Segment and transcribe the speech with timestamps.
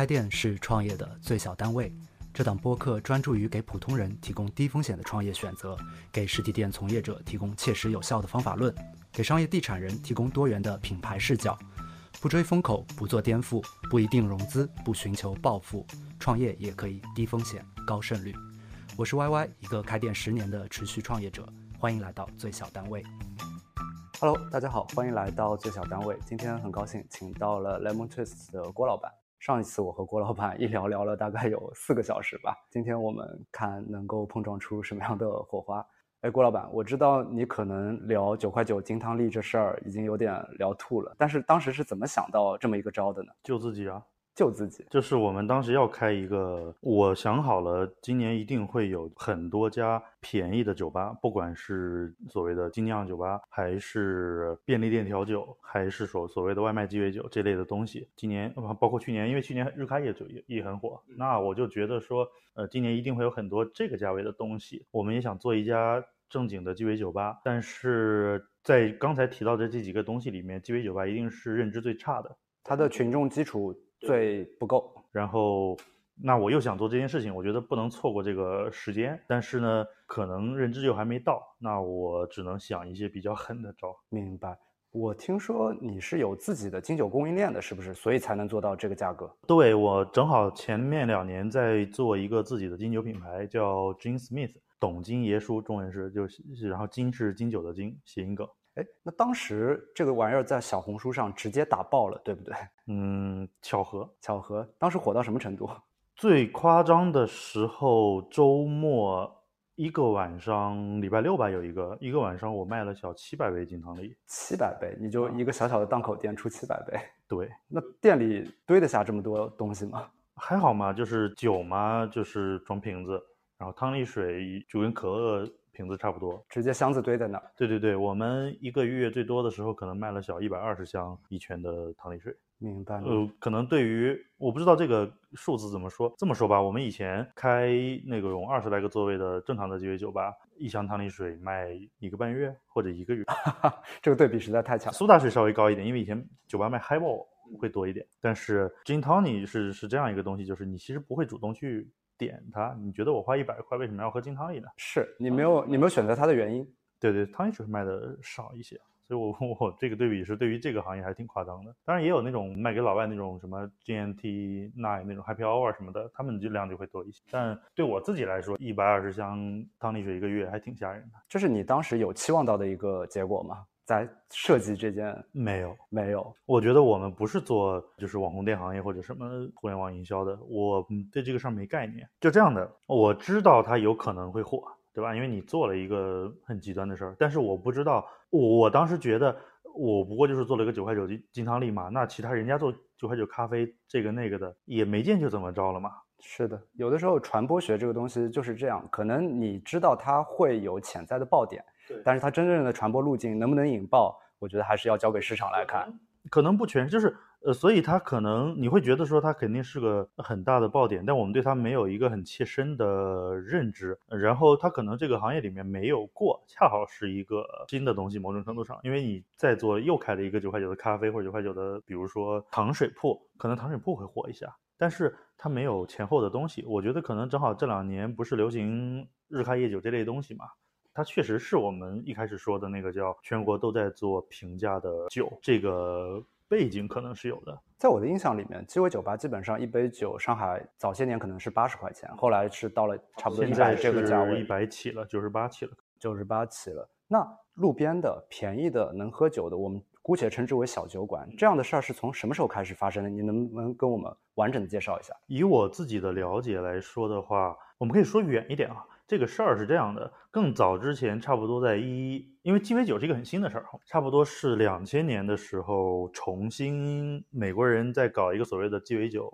[0.00, 1.92] 开店是创业的最小单位。
[2.32, 5.76] 这档播客专注于给普通人提供低风险的创业选择，
[6.10, 8.74] 给实体店从业者提供切实有效的方法论，
[9.12, 11.54] 给商业地产人提供多元的品牌视角。
[12.18, 15.86] 不追风口，不做颠覆，不一定融资，不寻求暴富，
[16.18, 18.34] 创业也可以低风险高胜率。
[18.96, 21.46] 我是 Y Y，一个开店十年的持续创业者，
[21.78, 23.04] 欢迎来到最小单位。
[24.18, 26.18] Hello，大家好，欢迎来到最小单位。
[26.24, 29.12] 今天很高兴请到了 Lemon Twist 的郭老板。
[29.40, 32.54] 上一次我和郭老板 一聊聊了大概有四个小时吧。
[32.68, 35.84] 今天我们看能够碰撞出什么样的火花。
[36.20, 43.32] 哎，郭老板，我知道你可能聊九块九金汤力这事儿已经有点聊吐了，但是当时是怎么想到这么一个招的呢？
[43.42, 44.04] 救自己啊！
[44.40, 58.08] 救自己，就是我们当时要开一个，我想好了，今年一定会有很多家便宜的酒吧，不管是所谓的精酿酒吧，还是便利店调酒，还是所所谓的外卖鸡尾酒这类的东西。
[58.16, 64.86] 今年包括去年，因为去年日开夜酒也也很火，那我就觉得说，呃，今年一定会有很多这个价位的东西。
[64.90, 73.78] 我们也想做一家正经的鸡尾酒吧，但是在刚才提到的这几个东西里面，鸡尾酒吧一定是认知最差的，它的群众基础。
[74.00, 75.76] 最不够，然后
[76.22, 83.96] 那我又想做这件事情，我觉得不能错过这个时间，但是呢，可能认知就还没到，那我只能想一些比较狠的招。
[84.08, 84.58] 明白。
[84.92, 87.94] 我听说你是有自己的金酒供应链的，是不是？
[87.94, 89.32] 所以才能做到这个价格？
[89.46, 98.48] 对，我正好前面两年在做一个自己的金酒品牌，叫 Gin Smith，董金爷叔，中文是就是，然后金是金酒的金，谐音梗。
[98.80, 102.54] 哎，那当时这个玩意儿在小红书上直接打爆了，对不对？
[102.86, 104.66] 嗯，巧合，巧合。
[104.78, 105.68] 当时火到什么程度？
[106.16, 109.30] 最夸张的时候，周末
[109.74, 114.16] 一个晚上，礼拜六吧，有一个一个晚上，我卖了小七百杯金汤力。
[114.26, 116.98] 七百杯，你就一个小小的档口店出七百杯？
[117.28, 117.50] 对。
[117.68, 120.06] 那店里堆得下这么多东西吗？
[120.36, 123.22] 还好嘛，就是酒嘛，就是装瓶子，
[123.58, 125.48] 然后汤力水就跟可乐。
[125.80, 127.42] 瓶子差不多，直接箱子堆在那。
[127.56, 132.36] 对对对，我们一个月最多的时候可能卖了小一百二十箱一圈的汤力水。
[132.58, 132.96] 明白。
[132.96, 136.12] 呃，可能对于我不知道这个数字怎么说。
[136.18, 137.70] 这么说吧，我们以前开
[138.04, 143.24] 那种二十来个座位的正常的鸡尾酒吧，一箱汤力水卖一个半月或者一个月。
[144.02, 144.92] 这个对比实在太强。
[144.92, 147.26] 苏打水稍微高一点，因为以前酒吧卖 Highball
[147.58, 148.06] 会多一点。
[148.20, 151.90] 但是 Gin Tonic 是是这样一个东西，就是你其实不会主动去。
[152.20, 154.68] 点它，你觉得我花一百块为什么要喝金汤力呢？
[154.76, 156.64] 是你没有你没有选择它的原因。
[157.00, 161.74] 对对，汤力水卖的少一些，所以我 我这个对比是对于这个行业还挺夸张的。
[161.82, 167.22] 当然也有那种卖给老外那种什么 GNT Nine 那种 Happy Hour 什么的，他们就量就会多一些。
[167.30, 171.14] 但对我自己来说，一百二十箱汤力水一个月还挺吓人的。
[171.26, 173.64] 这是你当时有期望到的一个结果吗？
[173.90, 182.08] 在设计这件没有没有，我觉得我们不是做就是网红店行业或者什么互联网营销的，我对这个事儿没概念。
[182.20, 184.62] 就这样的，我知道它有可能会火，
[184.94, 185.12] 对吧？
[185.12, 189.36] 因为你做了一个很极端的事儿，但是我不知道，我当时觉得
[189.74, 195.90] 我不过就是做了一个九块九金金汤力嘛，那其他人家做九块九咖啡这个那个的也没见就怎么着了嘛。
[196.20, 201.64] 是的，有的时候传播学这个东西就是这样，可能你知道它会有潜在的爆点。
[202.04, 205.92] 但是它真正的传播路径能不能引爆，我觉得还是要交给市场来看。
[206.28, 213.98] 可能不全，就是呃，所以它可能你会觉得说它肯定是个很大的爆点，但我们对它没有一个很切身的认知。
[214.06, 226.62] 然后它可能这个行业里面没有过，恰好是一个新的东西，某种程度上，因为你在做又开了一个九块九的咖啡或者九块九的，比如说糖水铺，可能糖水铺会火一下，但是它没有前后的东西。
[226.66, 230.44] 我觉得可能正好这两年不是流行日开夜酒这类东西嘛。
[230.92, 237.58] 它确实是我们一开始说的那个叫全国都在做平价的酒，这个背景可能是有的。
[237.78, 246.86] 在我的印象里面，鸡尾酒吧基本上一杯酒，上海早些年可能是八十块钱，后来是到了差不多一百这个价位，一百起了，九十八起了，九十八起了。
[247.06, 253.08] 那路边的便宜的能喝酒的，我们姑且称之为小酒馆，这样的事儿是从什么时候开始发生的？
[253.08, 255.14] 你能不能跟我们完整的介绍一下？
[255.26, 258.84] 以我自己的了解来说的话，我们可以说远一点啊。
[259.10, 269.28] 这个事儿是这样的，更早之前，差不多在一，因为鸡尾酒是一个很新的事儿，差不多是两千年的时候，重新美国人在搞一个所谓的鸡尾酒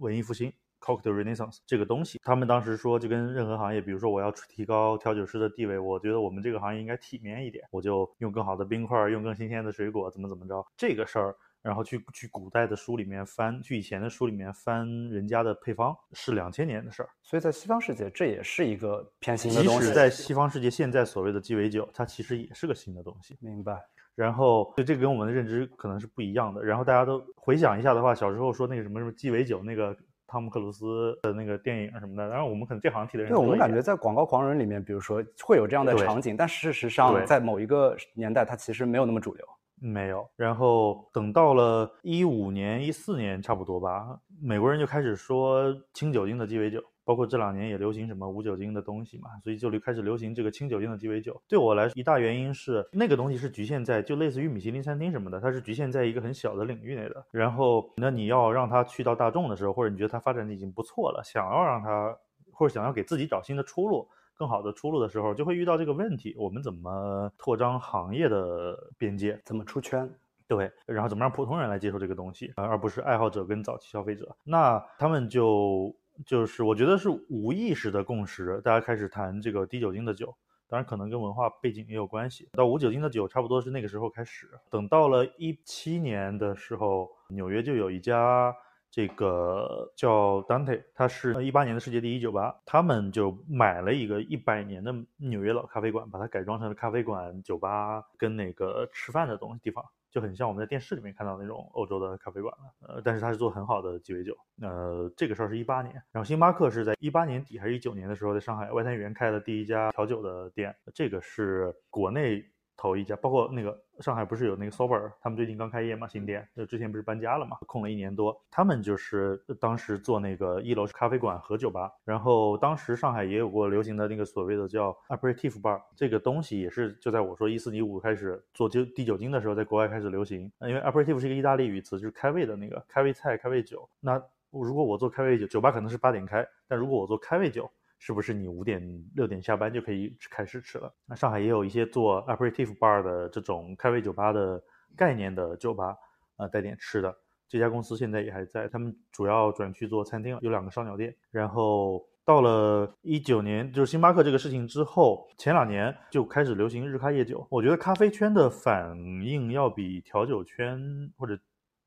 [0.00, 0.52] 文艺复兴
[0.82, 2.20] （Cocktail Renaissance） 这个东西。
[2.22, 10.62] 他们当时说，就跟任何行业，比如说我要提高调酒师的地位，我觉得我们这个行业应该体面一点，我就用更好的冰块，用更新鲜的水果，怎么怎么着。
[10.76, 11.34] 这个事儿。
[11.62, 17.08] 然后去去古代的书里面翻，去以前的书里面翻人家的配方，是两千年的事儿。
[17.22, 19.80] 所以在西方世界，这也是一个偏新的东西。
[19.80, 23.38] 即使在西方世界，现在所谓的鸡尾酒，它其实也是个新的东西。
[23.40, 23.80] 明白。
[24.14, 26.62] 然后，对这个跟我们的认知可能是不一样的。
[26.62, 32.28] 然后大家都回想一下的话，小时候说那个什么什么鸡尾酒，那个汤姆克鲁斯的那个电影什么的。
[32.28, 39.46] 然后我们可能这行提的人，对我们感觉在《广告狂人》里面，比如说会有这样的场景，但事实上在某一个年代，它其实没有那么主流。
[39.82, 40.28] 没有。
[40.36, 46.82] 然后等到了一五年、一四年差不多吧，美国人就开始说清酒精的鸡尾酒。
[47.04, 51.42] 包括这两年也流行什么无酒精的东西嘛，所以就开始流行这个轻酒精的鸡尾酒。
[51.48, 57.26] 对我来说，一大原因是那个东西是局限在就类似于米其林餐厅什么的，它是局限在一个很小的领域内的。
[57.32, 62.16] 然后，那你要让它去到大众的时候，或者你觉得它发展的已经不错了，想要让它
[62.52, 69.40] 或者想要给自己找新的出路、更好的出路的时候，就会遇到这个问题：我们怎么扩张行业的边界？
[69.44, 70.10] 怎么出圈？
[70.48, 74.36] 对，然后怎么让普通人来接受这个东西，而不是爱好者跟早期消费者？
[74.44, 75.94] 那他们就。
[76.26, 80.32] 就是我觉得是无意识的共识，大家开始谈这个低酒精的酒，
[80.68, 82.50] 当然可能跟文化背景也有关系。
[82.52, 88.54] 到无酒精的酒差不多是那个时候开始，等到了一七年的时候，纽约就有一家
[88.92, 99.82] 这个叫 Dante，他是一八年的世界第一酒吧，他们就买了一个一百年的纽约老咖啡馆，把它改装成了咖啡馆、酒吧跟那个吃饭的东西地方。
[100.10, 112.44] 就很像我们在电视里面看到那种欧洲的咖啡馆了，呃，但是他是做很好的鸡尾酒，呃，这个事儿是一八年，然后星巴克是在一八年底还是一九年的时候，在上海外滩源开了第一家调酒的店，这个是国内。
[112.82, 118.36] 头一家，包括那个上海不是有那个 Sober，他们最近刚开业嘛，新店，就之前不是搬家了嘛，空了一年多。
[118.50, 130.50] 他们就是当时做那个一楼是咖啡馆和酒吧，然后当时上海也有过流行的那个所谓的叫 aperitif bar，这个东西也是就在我说一四一五开始做酒低酒精的时候，在国外开始流行。
[130.62, 133.88] 因为 aperitif 是一个意大利语词，就是开胃的那个开胃菜、开胃酒。
[134.00, 134.20] 那
[134.50, 137.70] 如果我做开胃酒，酒吧可能是八点开，但如果我做开胃酒。
[138.04, 138.82] 是不是你五点
[139.14, 140.92] 六点下班就可以开始吃了？
[141.06, 144.60] 那上海也有一些做 aperitif bar 的这种开胃酒吧的
[144.96, 145.96] 概念的酒吧，
[146.36, 147.16] 呃，带点吃的。
[147.48, 151.14] 这家公司现在也还在，他们主要转去做餐厅，有两个烧鸟店。
[151.30, 157.46] 然后到了一九年，就是星巴克这个事情之后，前两年就开始流行日咖夜酒。
[157.48, 160.76] 我觉得咖啡圈的反应要比调酒圈
[161.16, 161.38] 或者。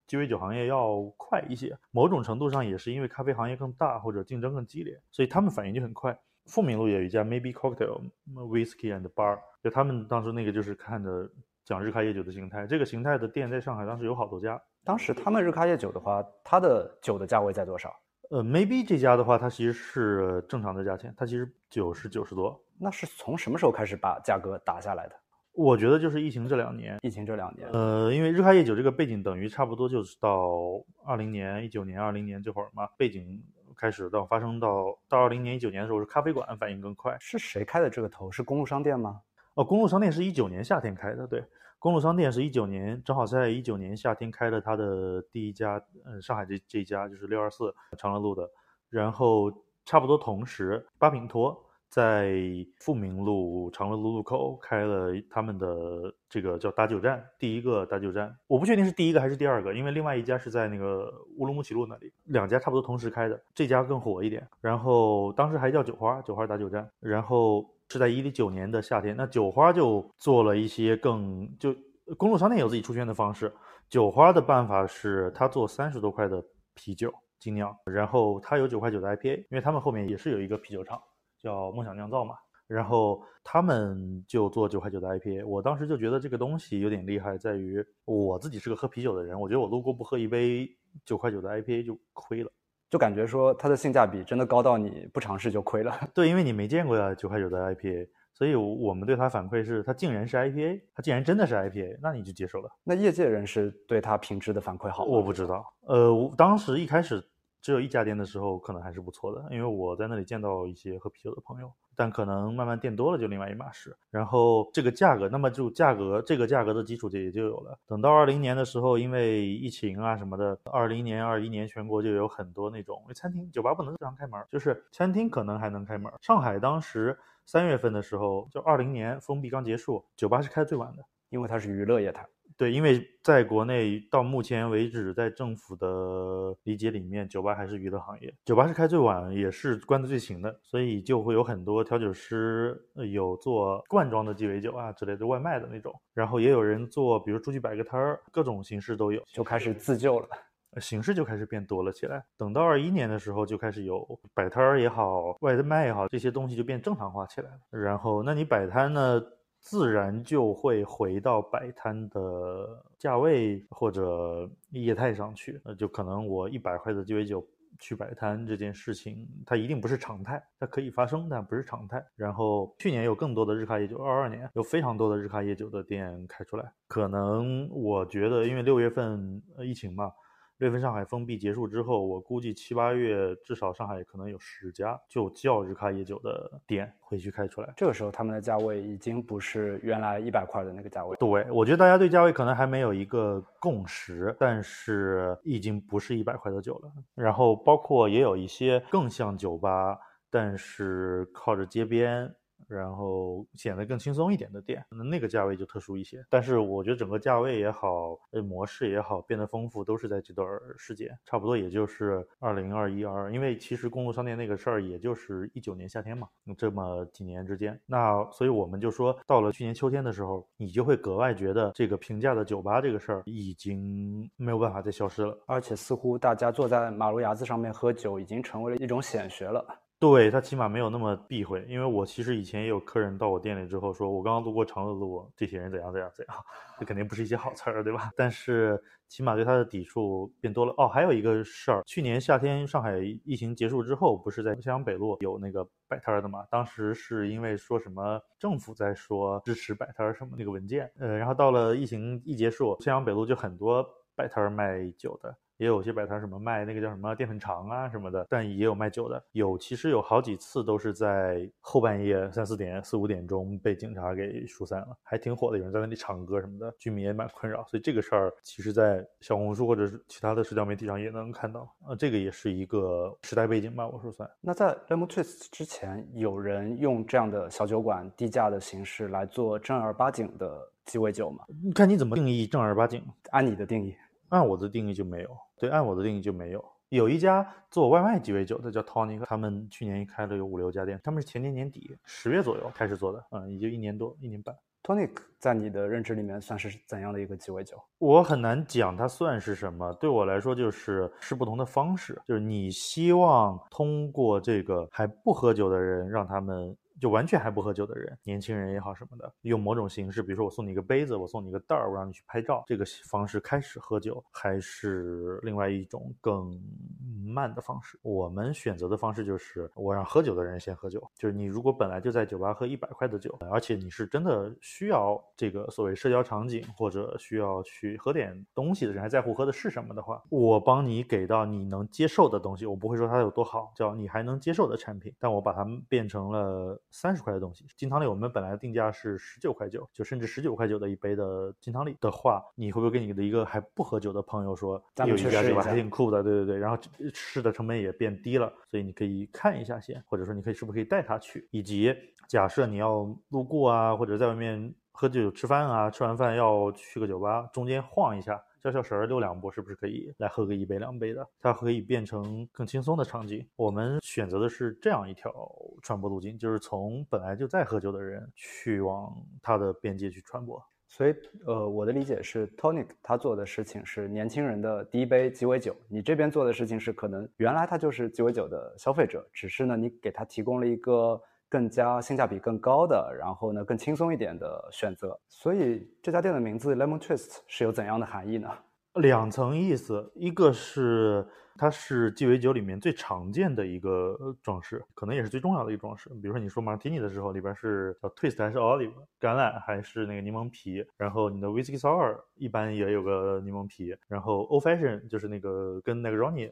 [0.08, 6.18] 鸡尾酒行业要快一些，某种程度上也是因为咖啡行业更大或者竞争更激烈，所以他们反应就很快。
[6.46, 8.02] 富民路也有一家 Maybe Cocktail
[8.34, 11.28] Whiskey and Bar，就他们当时那个就是看着
[11.64, 14.62] 讲日咖夜酒的形态，这个形态的店在上海当时有好多家。
[14.84, 17.92] 当时他们日咖夜酒的话，它的酒的价位在多少？
[18.30, 22.64] 呃，Maybe 这家的话，它其实是正常的价钱，它其实酒是九十多。
[22.78, 25.16] 那是从什么时候开始把价格打下来的？
[25.56, 33.42] 我觉得就是疫情这两年，疫情这两年，呃，因为日开夜酒这个背景等于差不多就是到二零年、一九年、二零年这会儿嘛，背景
[33.76, 37.16] 开始到发生到到二零年、一九年的时候，是咖啡馆反应更快。
[37.20, 38.30] 是谁开的这个头？
[38.30, 39.22] 是公路商店吗？
[39.54, 41.42] 哦，公路商店是一九年夏天开的，对，
[41.80, 48.50] 公路商店是一九年，正好在一九年夏天开的它的第一家，嗯，上海这这家就是六二四长乐路的，
[48.90, 49.50] 然后
[49.86, 51.65] 差不多同时，八品托。
[51.96, 52.36] 在
[52.78, 64.46] 富民路长乐路路口开了他们的这个叫打酒站，第一个打酒站，我不确定是第一个还是第二个，因为另外一家是在那个乌鲁木齐路那里，两家差不多同时开的，这家更火一点。
[64.60, 66.86] 然后当时还叫酒花，酒花打酒站。
[67.00, 71.74] 然后是在一九年的夏天，那酒花就做了一些更就
[72.18, 73.50] 公路商店有自己出圈的方式，
[73.88, 77.10] 酒花的办法是他做三十多块的啤酒
[77.40, 81.02] 精酿，然后他有九块九的 IPA，因为他们后面也是有一个啤酒厂。
[81.46, 82.34] 叫梦想酿造嘛，
[82.66, 90.68] 然后他们就做九块九的 IPA，我当时就觉得这个东西有点厉害，在于我自己是个喝啤酒的人，我觉得我路过不喝一杯
[91.06, 92.52] 九块九的 IPA 就亏了，
[92.90, 95.96] 就感觉说它的性价比真的高到你不尝试就亏了。
[96.16, 102.70] 对，因为你没见过呀九块九的 IPA，所以我们对它反馈是它竟然是 IPA，它竟然真的是 IPA，那你就接受了。
[102.84, 105.04] 那业界人士对它品质的反馈好？
[105.06, 107.24] 我不知道，呃，当时一开始。
[107.66, 111.74] 只有一家店的时候，可能还是不错的，因为我在那里见到一些喝啤酒的朋友。
[111.96, 113.98] 但可能慢慢店多了就另外一码事。
[114.12, 117.76] 然后这个价格，那么就价格这个价格的基础就也就有了。
[117.88, 126.14] 等到二零年的时候，因为疫情啊什么的，二零年、二一年全国就有很多那种餐厅、酒吧不能正常开门，就是餐厅可能还能开门。
[126.22, 127.18] 上海当时
[127.48, 132.28] 三月份的时候，就二零年封闭刚结束，酒吧是开最晚的，因为它是娱乐业态。
[132.58, 142.82] 对，因为在国内到目前为止，在政府的理解里面，酒吧还是娱乐行业，酒吧是开最晚，也是关的最勤的，所以就会有很多调酒师
[143.12, 150.28] 有做罐装的鸡尾酒啊之类的外卖的那种，然后也有人做，比如出去摆个摊儿，各种形式都有，就开始自救了，
[150.80, 152.24] 形式就开始变多了起来。
[152.38, 157.58] 等到二一年的时候，就开始有摆摊儿也好，外卖也好，这些东西就变正常化起来了。
[157.70, 159.22] 然后，那你摆摊呢？
[159.66, 167.44] 自然就会回到摆摊的价位或者业态上去，那就可能我一百块的鸡尾酒
[167.80, 172.06] 去摆摊这件事情，它一定不是常态，它可以发生，但不是常态。
[172.16, 180.12] 然后去年有更多的日咖夜酒，二二年有非常多的日咖夜酒的店开出来，可能我觉得，因为六月份疫情嘛。
[180.58, 187.74] 六月份上海封闭结束之后，我估计七八月至少上海可能有十家就叫日咖夜酒的店会去开出来。
[187.76, 191.18] 这个时候他们的价位已经不是原来一百块的那个价位。
[191.18, 196.90] 对，我觉得大家对价位可能还没有一个共识，但是已经不是一百块的酒了。
[197.16, 202.34] 然后包括也有一些更像酒吧，但是靠着街边。
[202.68, 206.26] 然后显得更轻松一点的店，那那个价位就特殊一些。
[206.30, 213.32] 但是我觉得整个价位也好，呃，模式也好，变得丰富，都是在这段时间，差不多也就是二零二一二。
[213.34, 217.80] 因为其实公路商店那个事儿，也就是一九年夏天嘛，这么几年之间。
[217.86, 229.66] 那所以我们就说，到了去年秋天的时候，你就会格外觉得这个平价的酒吧这个事儿已经没有办法再消失了，而且似乎大家坐在马路牙子上面喝酒，已经成为了一种显学了。
[229.98, 236.38] 对他起码没有那么避讳，因为我其实以前也有客人到我店里之后说，我刚刚路过长乐路，这些人怎样怎样怎样，
[236.78, 238.12] 这肯定不是一些好词儿，对吧？
[238.16, 240.74] 但是起码对他的抵触变多了。
[240.78, 246.46] 哦，还有一个事儿，去年夏天上海疫情结束之后，不是在襄阳北路有那个摆摊的嘛？
[246.52, 253.84] 当时是因为说什么政府在说支持摆摊什么那个文件，呃，然后到了疫情一结束，襄阳北路就很多
[254.14, 255.36] 摆摊卖酒的。
[255.58, 259.24] 也有些摆摊什么卖那个叫什么淀粉肠啊什么的，但也有卖酒的。
[259.32, 265.58] 有其实有好几次都是在后半夜三四点四五点钟被警察给疏散了，还挺火的。
[265.58, 267.64] 有人在那里唱歌什么的，居民也蛮困扰。
[267.70, 271.70] 所以这个事儿其实，在小红书或者是其他的社交媒体上也能看到。
[271.88, 274.30] 呃，这个也是一个时代背景吧，我说算。
[274.42, 281.46] 那在 Lemon Twist 之前，有人用这样的小酒馆低价的形式来做正儿八经的鸡尾酒吗？
[281.64, 283.04] 你看你怎么定义正儿八经？
[283.32, 283.96] 按你的定义。
[284.30, 286.64] 按我的定义就没有，对，按我的定义就没有。
[286.90, 294.56] 有一家做外卖鸡尾酒的叫 Tonic，他们去年开了有五六家店，他们是前年年底十月左右开始做的，嗯，也就一年多一年半。
[294.84, 297.76] Tonic 在你的认知里面算是怎样的一个鸡尾酒？
[297.98, 306.78] 我很难讲它算是什么，对我来说就是是不同的方式，就是你希望通过这个还不喝酒的人让他们。
[307.00, 316.58] 就完全还不喝酒的人，年轻人也好什么的，用某种形式，比如说我送你一个杯子，我送你一个袋儿，我让你去拍照，这个方式开始喝酒，还是另外一种更
[317.26, 318.00] 慢的方式。
[318.02, 336.82] 我们选择的方式就是我让喝酒的人先喝酒，就是你如果本来就在酒吧喝一百块的酒，而且你是真的需要这个所谓社交场景或者需要去喝点东西的人，还在乎喝的是什么的话，我帮你给到你能接受的东西，我不会说它有多好，叫你还能接受的产品，但我把它变成了。
[336.96, 346.78] 三十块的东西，金汤力我们本来定价是十九块九，就甚至十九块九的一杯的金汤力的话，你会不会跟你的一个还不喝酒的朋友说，有一家对吧，还挺酷的，对对对，然后
[347.14, 351.94] 吃的成本也变低了，所以你可以看一下先，或者说你可以是不是可以带他去，以及
[352.30, 358.42] 假设你要路过啊，或者在外面喝酒吃饭啊，吃完饭要去个酒吧，中间晃一下。
[358.66, 361.24] 消消食儿溜两步，是不是可以来喝个一杯两杯的？
[361.40, 363.48] 它可以变成更轻松的场景。
[363.56, 365.32] 我们选择的是这样一条
[365.84, 370.60] 传播路径，就是从本来就在喝酒的人去往他的边界去传播。
[370.88, 371.14] 所以，
[371.46, 375.76] 呃，我的理解是，Tonic 他做的事情是年轻人的第一杯鸡尾酒。
[375.88, 381.22] 你这边做的事情是，可能原来他就是鸡尾酒的消费者，只是呢，你给他提供了一个。
[381.56, 385.18] 更加性价比更高的，然后呢更轻松一点的选择。
[385.30, 388.50] 所以这家店的名字 Lemon Twist 是有怎样的含义呢？
[388.96, 391.26] 两层意思，一个是
[391.58, 396.10] 它是鸡尾酒里面最常见的一个装饰，可能也是最重要的一个装饰。
[396.22, 400.86] 比如说你说 Martini 的时候，里边是叫 Twist 还是 Olive 橄榄还是那个柠檬皮？
[400.98, 403.96] 然后你的 Whisky Sour 一般也有个柠檬皮。
[404.10, 406.52] 然后 Old Fashion 就是那个跟那个 Ronnie。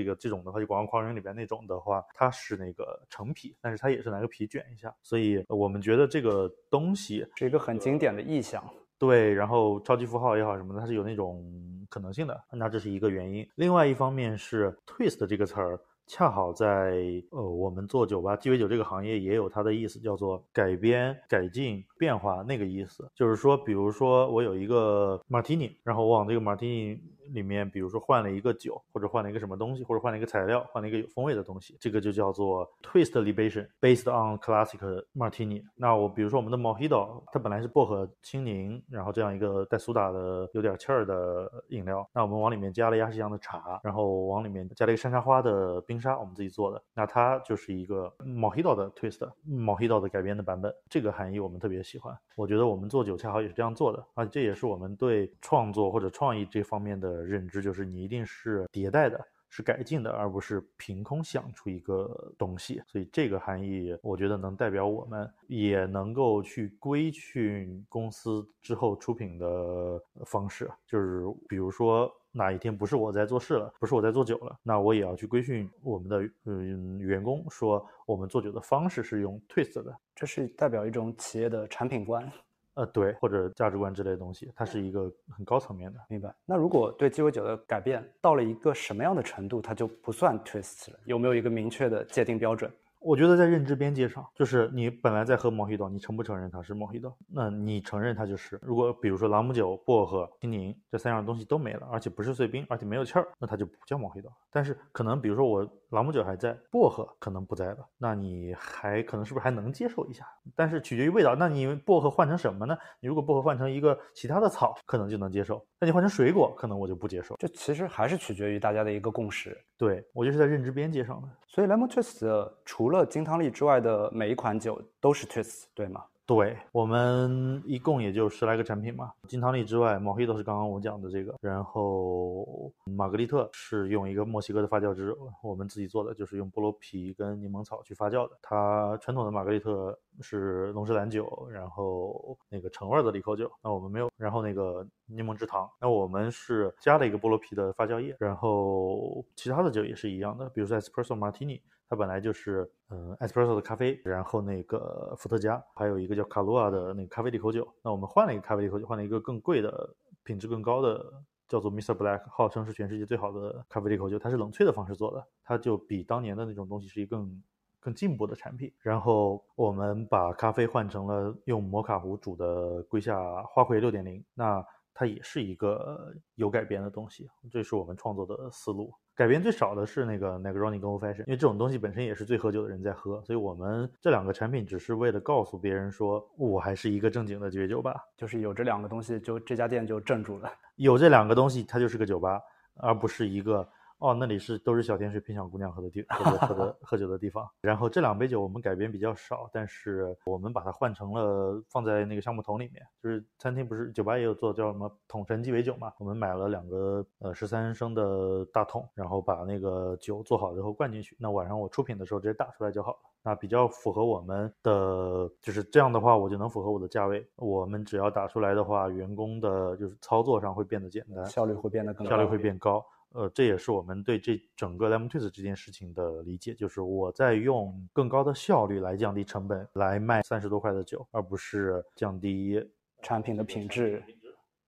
[0.00, 8.62] 这个这种的话，就广告狂人里边那种的话，它是那个成皮，但是它也是拿个皮卷一下，所以我们觉得这个东西是一个很经典的意象。
[8.98, 11.44] 对，然后超级符号也好什么的，它是有那种
[11.90, 13.46] 可能性的，那这是一个原因。
[13.56, 15.78] 另外一方面是 twist 这个词儿。
[16.12, 23.08] 恰好在呃，我们做酒吧鸡尾酒这个行业也有它的意思，叫做改编、改进、变化那个意思。
[23.14, 27.00] 就是说，比如说我有一个马提尼，然后我往这个马提尼
[27.32, 35.62] 里面，比如说换了一个酒，或者换了一个什么东西，或者换了一个材料，换了一个有风味的东西，这个就叫做 twist libation based on classic martini。
[35.76, 46.00] 那我比如说我们的 mojito，它本来是薄荷青柠，然后这样一个带苏打的有点气儿的饮料，那我们往里面加了亚细亚的茶，然后往里面加了一个山茶花的冰。
[46.00, 50.74] 沙我们自己做的，那它就是一个 Mojito 的 twist，Mojito 的改编的版本。
[50.88, 52.18] 这个含义我们特别喜欢。
[52.36, 62.80] 我觉得我们做酒恰好也是这样做的啊，这也是我们对创作或者创意这方面的认知，就是你一定是迭代的，是改进的，而不是凭空想出一个东西。
[62.86, 70.70] 所以这个含义，我觉得能代表我们，也能够去规训公司之后出品的方式。
[70.86, 82.30] 就是比如说哪一天不是我在做事了，不是我在做酒了，那我也要去规训我们的嗯员工，说我们做酒的方式是用 twist 的，这是代表一种企业的产品观。
[82.74, 85.98] 呃，对，或者价值观之类的东西，它是一个很高层面的。
[86.08, 86.34] 明白。
[86.46, 90.98] 那如果对鸡尾酒的改变到了一个什么样的程度，它就不算 twist 了？
[91.04, 92.70] 有没有一个明确的界定标准？
[93.00, 97.10] 我觉得在认知边界上，就是你本来在喝毛黑豆，你承不承认它是毛黑豆？
[97.28, 98.58] 那你承认它就是。
[98.60, 104.30] 如果比如说朗姆酒、薄荷、青柠这三样东西都没了，而且不是碎冰，而且没有气儿，那它就不叫毛黑豆。
[104.50, 110.26] 但是可能比如说我朗姆酒还在，薄荷可能不在了，那你还可能是不是还能接受一下？
[110.56, 111.34] 但是取决于味道。
[111.34, 112.76] 那你薄荷换成什么呢？
[113.00, 115.64] 你如果薄荷换成一个其他的草，可能就能接受。
[115.78, 117.36] 那你换成水果，可能我就不接受。
[117.38, 119.56] 这其实还是取决于大家的一个共识。
[119.76, 121.28] 对我就是在认知边界上的。
[121.46, 126.02] 所以 lemon twist 除除了金汤力之外的每一款酒都是 twist，对吗？
[126.30, 129.12] 对我们一共也就十来个产品嘛。
[129.26, 138.38] 金汤力之外，毛黑都是刚刚我讲的这个，然后玛格丽特是用一个墨西哥的发酵汁，我们自己做的，就是用菠萝皮跟柠檬草去发酵的。
[138.40, 144.08] 它传统的玛格丽特是龙舌兰酒，然后那个橙味的利口酒，那我们没有。
[144.16, 148.14] 然后那个柠檬汁糖，那我们是加了一个菠萝皮的发酵液。
[148.20, 151.60] 然后其他的酒也是一样的，比如说 Espresso Martini。
[151.90, 157.66] 它本来就是，嗯，espresso 的咖啡，然后那个伏特加，还有一个叫卡罗亚的那个咖啡利口酒。
[157.82, 159.92] 那我们换了一个咖啡利口酒，换了一个更贵的、
[160.22, 161.04] 品质更高的，
[161.48, 161.92] 叫做 Mr.
[161.96, 164.20] Black，号称是全世界最好的咖啡利口酒。
[164.20, 167.42] 它是冷萃的方式做的，它就比当年的那种东西是一更
[167.80, 168.72] 更进步的产品。
[168.82, 177.28] 然后我们把咖啡换成了用摩卡壶煮的瑰夏花魁六点零，那它也是一个有改编的东西。
[177.50, 178.92] 这是我们创作的思路。
[179.14, 190.50] 改编最少的是那个 Negroni 跟 Old Fashion，因为这种东西本身也是最喝酒的人在喝，所以我们这两个产品只是为了告诉别人说，我还是一个正经的鸡尾酒吧，就是有这两个东西，就这家店就镇住了。
[190.76, 192.40] 有这两个东西，它就是个酒吧，
[192.76, 193.68] 而不是一个。
[194.00, 197.46] 哦，那里是都是小甜水骗小姑娘喝的地，喝喝的 喝酒的地方。
[197.60, 202.82] 然后这两杯酒我们改编比较少，但是我们把它换成了放在那个橡木桶里面。
[203.02, 205.92] 就是餐厅不是酒吧也有做叫什么桶陈鸡尾酒嘛？
[205.98, 211.14] 我们买了两个呃十三升的大桶，然后把那个酒做好之后灌进去。
[211.20, 212.98] 那晚上我出品的时候直接打出来就好了。
[213.22, 217.22] 那比较符合我们的，就是这样的话，我就能符合我的价位。
[217.36, 222.82] 我们只要打出来的话，员工的就是操作上会变得简单，效率会变得更效率会变高。
[223.12, 232.64] 呃，这也是我们对这整个 lemon twist 这件事情的理解，就是我在用更高的效率来降低成本，来卖三十多块的酒，而不是降低
[233.02, 234.00] 产品的品质。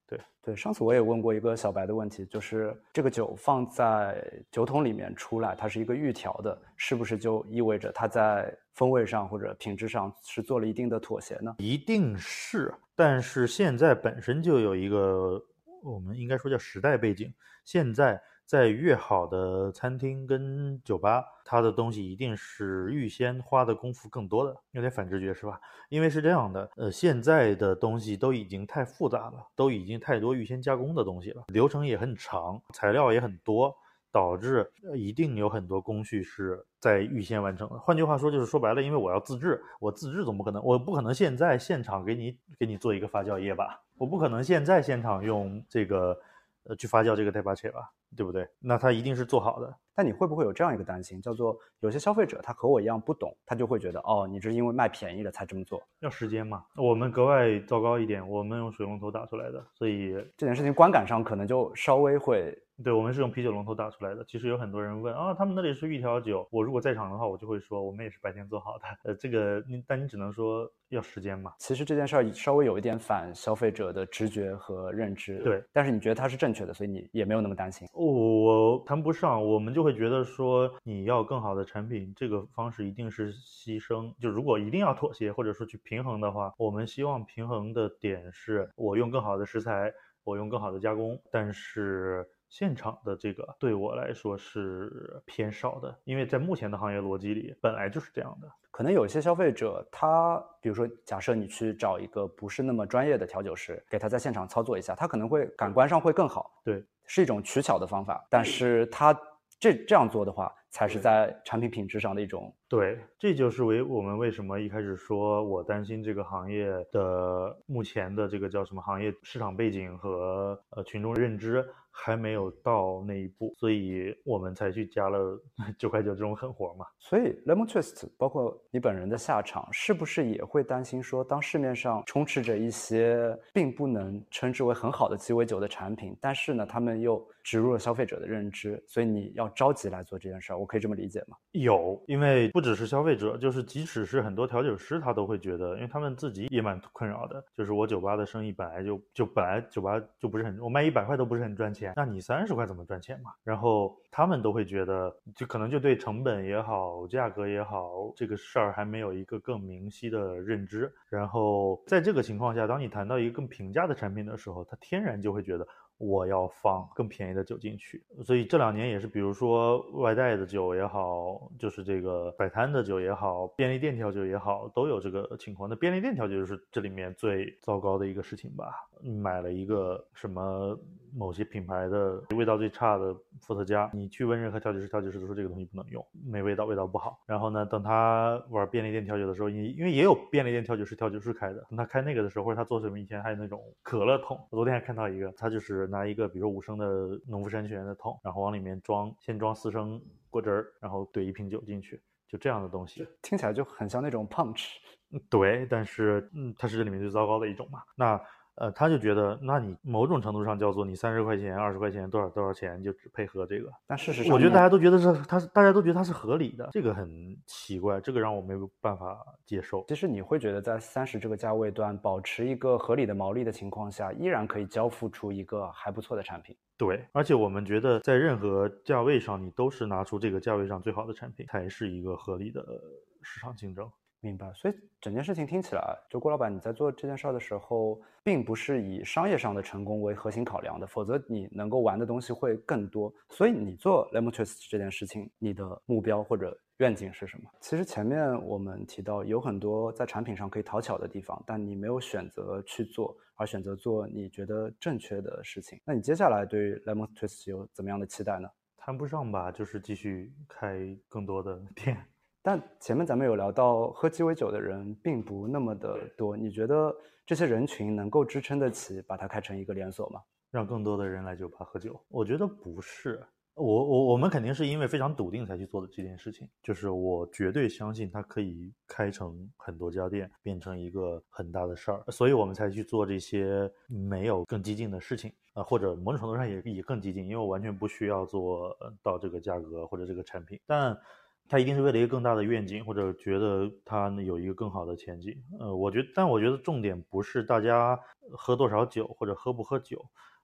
[0.08, 11.54] 对对，上次我也问过一个小白的问题，就是这个酒放在酒桶里面出来，它是一个预调的，是不是就意味着它在风味上或者品质上是做了一定的妥协呢？
[11.58, 15.40] 一定是，但是现在本身就有一个，
[15.80, 17.32] 我们应该说叫时代背景，
[17.64, 18.20] 现在。
[18.46, 25.60] 在越好的餐厅跟酒吧，它的东西一定是预先花的功夫更多的，有点反直觉是吧？
[25.88, 33.74] 因为是这样的，呃，现在的东西都已经太复杂了，都已经太多预先加工的东西了，流程也很长，材料也很多，
[34.10, 37.78] 导致一定有很多工序是在预先完成的。
[37.78, 43.82] 换句话说，就是说白了，因为我要自制，我自制总不可能，我不可能现在现场给你给你做一个发酵液吧？
[43.96, 46.18] 我不可能现在现场用这个
[46.64, 47.90] 呃去发酵这个 t e p a c h 吧？
[48.16, 48.46] 对不对？
[48.58, 49.74] 那他一定是做好的。
[49.94, 55.82] 但你会不会有这样一个担心，叫做有些消费者他和我一样不懂，他就会觉得哦，你这是因为卖便宜了才这么做？
[56.00, 56.64] 要时间嘛。
[56.76, 62.58] 我们格外糟糕一点，我们用水龙头打出来的，所以这件事情观感上可能就稍微会。
[62.82, 64.24] 对，我们是用啤酒龙头打出来的。
[64.24, 66.46] 其实有很多人问啊，他们那里是预调酒。
[66.50, 68.84] 我如果在场的话，我就会说，我们也是白天做好的。
[69.04, 71.52] 呃，这个你，但你只能说要时间嘛。
[71.58, 75.38] 其实这件事儿稍微有一点反消费者的直觉和认知。
[75.42, 77.86] 对，但是你觉得它是正确的，所以你也没有那么担心。
[77.92, 84.12] 我谈不上，我们就会觉得说，你要更好的产品，这个方式一定是牺牲。
[84.20, 89.92] 就如果一定要妥协，或者说去平衡的话，我们希望平衡的点是我用更好的食材，
[90.24, 92.26] 我用更好的加工，但是。
[92.52, 98.48] 现场的这个对我来说是偏少的，因为在目前的行业逻辑里，本来就是这样的。
[98.70, 106.60] 可能有一些消费者，他比如说，假设你去找一个不是那么专业的调酒师，给他在现场操作一下，他可能会感官上会更好。
[106.62, 109.18] 对，是一种取巧的方法，但是他
[109.58, 121.66] 这这样做的话，才是在产品品质上的一种对，这就是为我们为什么一开始说我担心这个行业的目前的这个叫什么行业市场背景和呃群众认知。
[121.92, 125.38] 还没有到那一步，所以我们才去加了
[125.78, 126.86] 九块九这种狠活嘛。
[126.98, 141.36] 所以 Lemon Twist，包括你本人的下场，是不是也会担心说，当市面上充斥着一些并不能称之为很好的鸡尾酒的产品，但是呢，他们又植入了消费者的认知，所以你要着急来做这件事儿，我可以这么理解吗？
[141.52, 151.92] 有，因为不只是消费者，就是即使是很多调酒师，他都会觉得，因为他们自己也蛮困扰的，就是我酒吧的生意本来就就本来酒吧就不是很，我卖一百块都不是很赚钱。
[151.96, 153.32] 那你三十块怎么赚钱嘛？
[153.42, 160.92] 然后他们都会觉得，就可能就对成本也好，价格也好，这个事儿还没有一个更明晰的认知。
[161.08, 165.66] 然后在这个情况下，当你谈到一个更平价的产品的时候，他天然就会觉得。
[166.02, 175.70] 我要放更便宜的酒进去，所以这两年也是，比如说外带的酒也好，就是这个摆摊的酒也好，便利店调酒也好，都有这个情况。
[175.70, 178.88] 那便利店调酒就是这里面最糟糕的一个事情吧？
[179.00, 180.76] 买了一个什么
[181.14, 187.20] 某些品牌的味道最差的伏特加，你去问任何调酒师，调酒师都说这个东西不能用，没味道，味道不好。
[187.26, 196.86] 然后呢，等他玩便利店调酒的时候，因因为也有便利店调酒师调酒师开的，等他开那个的时候，或者他做什么以前还有那种可乐桶，我昨天还看到一个，他就是拿一个比如说五升的
[197.28, 204.76] 农夫山泉的桶，然后往里面装，先装四升果汁儿，然后怼一瓶酒进去，就这样的东西，听起来就很像那种 punch。
[205.28, 207.82] 对，但是嗯，它是这里面最糟糕的一种嘛。
[207.94, 208.18] 那。
[208.56, 217.08] 呃，他就觉得，那你某种程度上叫做你三十块钱、二十块钱多少多少钱就只配合这个，但事实上，我觉得大家都觉得是他是大家都觉得它是合理的，这个很
[217.46, 219.84] 奇怪，这个让我没有办法接受。
[219.88, 226.54] 其实你会觉得在三十这个价位段保持一个合理的毛利的情况下，依然可以交付出一个还不错的产品。
[226.76, 232.62] 对，而且我们觉得在任何价位上，你都是拿出这个价位上最好的产品，才是一个合理的
[233.22, 233.90] 市场竞争。
[234.24, 243.12] 明白，所以整件事情听起来，就郭老板你在做这件事儿的时候，并不是以商业上的成功为核心考量的，否则你能够玩的东西会更多。
[243.30, 247.50] 所以你做 Lemon Twist 这件事情，你的目标或者愿景是什么？
[247.58, 255.80] 其实前面我们提到有很多在产品上可以讨巧的地方，但你没有选择去做，而选择做你觉得正确的事情。
[255.84, 258.48] 那你接下来对 Lemon Twist 有怎么样的期待呢？
[258.76, 261.96] 谈不上吧，就是继续开更多的店。
[262.44, 266.36] 但前面咱们有聊到，喝鸡尾酒的人并不那么的多。
[266.36, 266.92] 你觉得
[267.24, 270.20] 这些人群能够支撑得起把它开成一个连锁吗？
[270.50, 271.98] 让更多的人来酒吧喝酒？
[272.08, 273.24] 我觉得不是。
[273.54, 276.48] 我我我们肯定是因为非常笃定才去做的这件事情。
[276.62, 290.98] 就是我绝对相信它可以开成很多家店，变成一个很大的事儿，所以我们才去做这些没有更激进的事情啊，或者某种程度上也也更激进，因为我完全不需要做到这个价格或者这个产品，但。
[291.48, 295.34] 他一定是为了一个更大的愿景，或者觉得他有一个更好的前景。
[295.60, 297.98] 呃，我觉得，但我觉得重点不是大家
[298.30, 299.98] 喝多少酒或者喝不喝酒，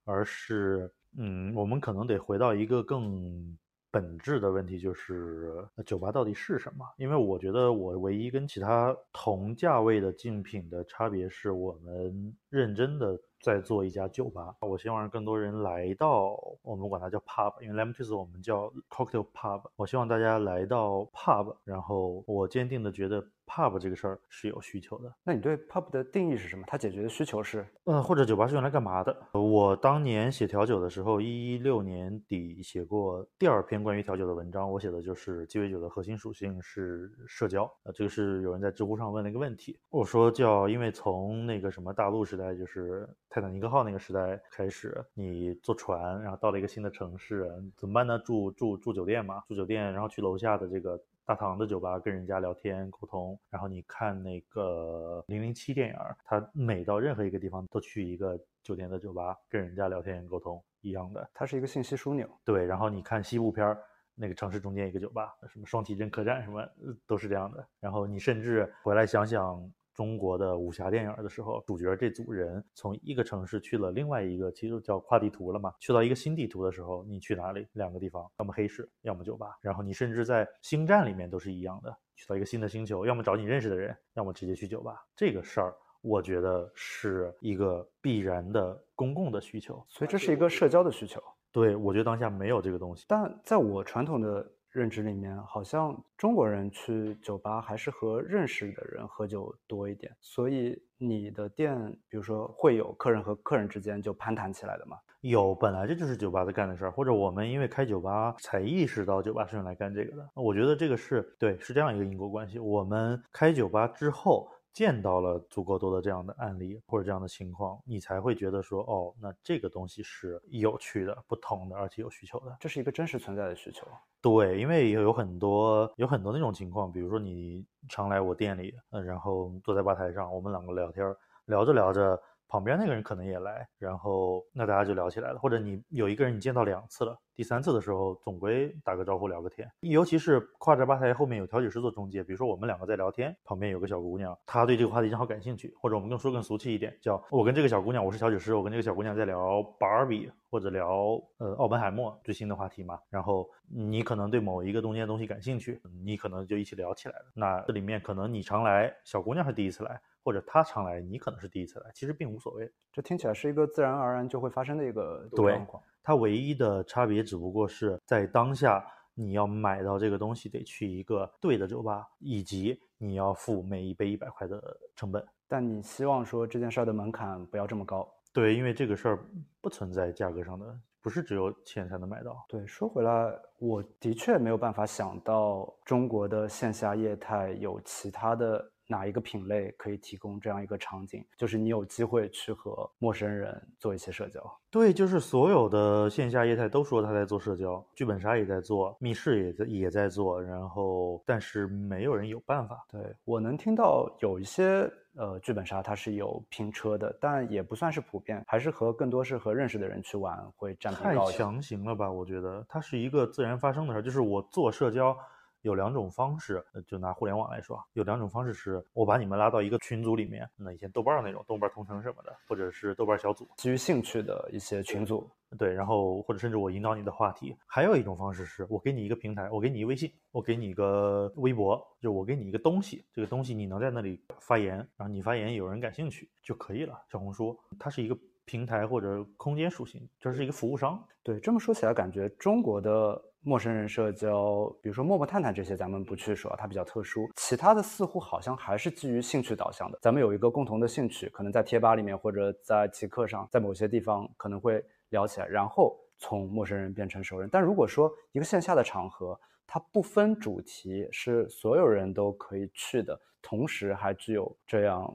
[0.05, 3.57] 而是，嗯，我们可能得回到一个更
[3.91, 6.85] 本质的问题，就是酒吧到底是什么？
[6.99, 13.19] 因为我觉得我唯一跟其他同价位的竞品的差别是我们认真的。
[13.41, 19.63] 在做一家酒吧，我希望让更多人来到，我们管它叫 pub，因为 lemon twist 我们叫 cocktail pub。
[19.77, 23.25] 我希望大家来到 pub，然后我坚定的觉得。
[23.49, 26.63] Pub 这个事儿是有需求的，那你对 pub 的定义是什么？
[26.67, 29.17] 它解决的需求是，嗯，或者酒吧是用来干嘛的？
[29.33, 37.65] 我当年写调酒的时候，一六年底写过第二篇关于调酒的文章，我写的就是鸡尾酒的核心属性是社交。
[37.85, 48.19] 呃，这个是有人在知乎上问了一个问题，我说叫，因为从那个什么大陆时代，就是泰坦尼克号那个时代开始，你坐船，然后到了一个新的城市，怎么办呢？
[48.19, 51.01] 住住住酒店嘛，住酒店，然后去楼下的这个。
[51.29, 62.27] 大堂的酒吧跟人家聊天沟通，然后你看那个零零七电影，他每到任何一个地方都去一个酒店的酒吧跟人家聊天沟通一样的，它是一个信息枢纽。
[62.47, 63.79] 对，然后你看西部片儿，
[64.15, 66.67] 那个城市中间一个酒吧，什么双体镇客栈什么
[67.07, 67.63] 都是这样的。
[67.79, 69.71] 然后你甚至回来想想。
[69.99, 75.75] 中国的武侠电影的时候，主角这组人从一个城市去了另外一个，其实叫跨地图了嘛。
[75.81, 77.67] 去到一个新地图的时候，你去哪里？
[77.73, 79.59] 两个地方，要么黑市，要么酒吧。
[79.61, 85.05] 然后你甚至在星战里面都是一样的，去到一个新的星球，要么找你认识的人，要么直接去酒吧。
[85.17, 91.21] 这个事儿，我觉得是一个必然的公共的需求，所以这是一个社交的需求。
[91.51, 93.05] 对，我觉得当下没有这个东西。
[93.09, 94.49] 但在我传统的。
[94.71, 104.97] 认知里面好像中国人去酒吧还是和认识的人喝酒多一点，所以你的店，比如说会有客人和客人之间就攀谈起来的吗？
[105.23, 110.29] 有，本来这就是酒吧在干的事儿，或者我们因为开酒吧才意识到酒吧是用来干这个的。
[110.35, 112.59] 我觉得这个是对，是这样一个因果关系。
[112.59, 114.49] 我们开酒吧之后。
[114.73, 122.57] 见到了足够多的这样的案例或者这样的情况，你才会觉得说，哦，那这个东西是有趣的、不同的，而且有需求的。
[122.61, 123.87] 这是一个真实存在的需求。
[124.21, 131.05] 对，因为有很多有很多那种情况，比如说你常来我店里，嗯，然后坐在吧台上，我们两个聊天，
[131.47, 132.21] 聊着聊着。
[132.49, 135.39] 旁边那个人可能也来，然后那大家就聊起来了。
[135.39, 139.71] 或者你有一个人你见到两次了，第三次的时候总归打个招呼聊个天。
[139.81, 145.75] 尤其是跨着吧台后面有调酒师做中介，比如说我们两个在聊天，旁边有个小姑娘，她对这个话题正好感兴趣。
[145.79, 152.99] 或者我们更说更俗气一点，叫我跟这个小姑娘，我是调酒师，我跟这个小姑娘在聊芭比或者聊呃奥本海默最新的话题嘛。
[153.11, 157.27] 然后你可能对某一个中间的东西感兴趣，你可能就一起聊起来了。
[157.35, 160.01] 那这里面可能你常来，小姑娘是第一次来。
[160.29, 162.71] 或者他常来，你可能是第一次来，其实并无所谓。
[162.93, 165.83] 这听起来是一个自然而然就会发生的一个状况。
[166.03, 174.63] 它唯一的差别只不过是在当下，你要买到这个东西得去一个对的酒吧，以及你要付每一杯一百块的
[174.95, 175.27] 成本。
[175.49, 178.07] 但你希望说这件事儿的门槛不要这么高。
[178.35, 179.19] 对，因为这个事儿
[179.63, 182.45] 不存在价格上的，不是只有钱才能买到。
[182.51, 188.71] 对，说回来，我的确没有办法想到中国的线下业态有其他的。
[188.91, 191.25] 哪一个品类可以提供这样一个场景？
[191.37, 194.43] 就是你有机会去和陌生人做一些社交。
[194.71, 202.83] 对，就是所有的线下业态都说他在做社交，剧本杀也在做，密室也在也在做，然后但是没有人有办法。
[202.91, 211.05] 对我能听到有一些呃剧本杀它是有拼车的，但也不算是普遍，还是和更多是和认识的人去玩会占比高。
[211.05, 212.11] 太强行了吧？
[212.11, 215.15] 我觉得它是一个自然发生的事儿，就是我做社交。
[215.63, 227.57] 有两种方式，就拿互联网来说，有两种方式是我把你们拉到一个群组里面，那以前豆瓣那种豆瓣同城什么的，或者是豆瓣小组，基于兴趣的一些群组，对，然后或者甚至我引导你的话题。
[227.67, 237.03] 还有一种方式是我给你一个平台，我给你一微信，我给你一个微博，就我给你一个东西，这个东西你能在那里发言，然后你发言有人感兴趣就可以了。
[237.11, 241.05] 小红书它是一个平台或者空间属性，这是一个服务商。
[241.23, 243.21] 对，这么说起来，感觉中国的。
[243.49, 247.27] 陌生人社交，比如说陌陌探探这些，咱们不去说，它比较特殊。
[247.37, 249.99] 其他的似乎好像还是基于兴趣导向的。
[250.03, 257.49] 咱们有一个共同的兴趣，可能在贴吧里面或者在极客上，在某些地方可能会聊起来，然后从陌生人变成熟人。
[257.51, 265.11] 但如果说一个线下的场合，它不分主题，是所有人都可以去的，同时还具有这样，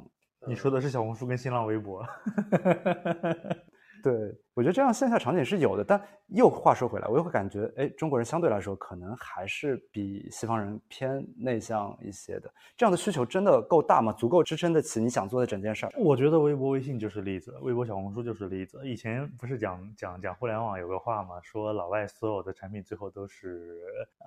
[0.48, 2.04] 你说的是小红书跟新浪微博。
[4.04, 12.54] 对，我觉得这样线下场景是有的，但又话说回来，我又会感觉，哎，中国人相对来说可能还是比西方人偏内向一些的。
[12.78, 14.13] 这样的需求真的够大吗？
[14.13, 15.92] 足够支撑得起你想做的整件事儿？
[15.98, 18.80] 我觉得微博、微信就是例子，微博、小红书就是例子。
[18.84, 21.42] 以前不是讲讲讲互联网有个话嘛？
[21.42, 23.82] 说老外所有的产品最后都是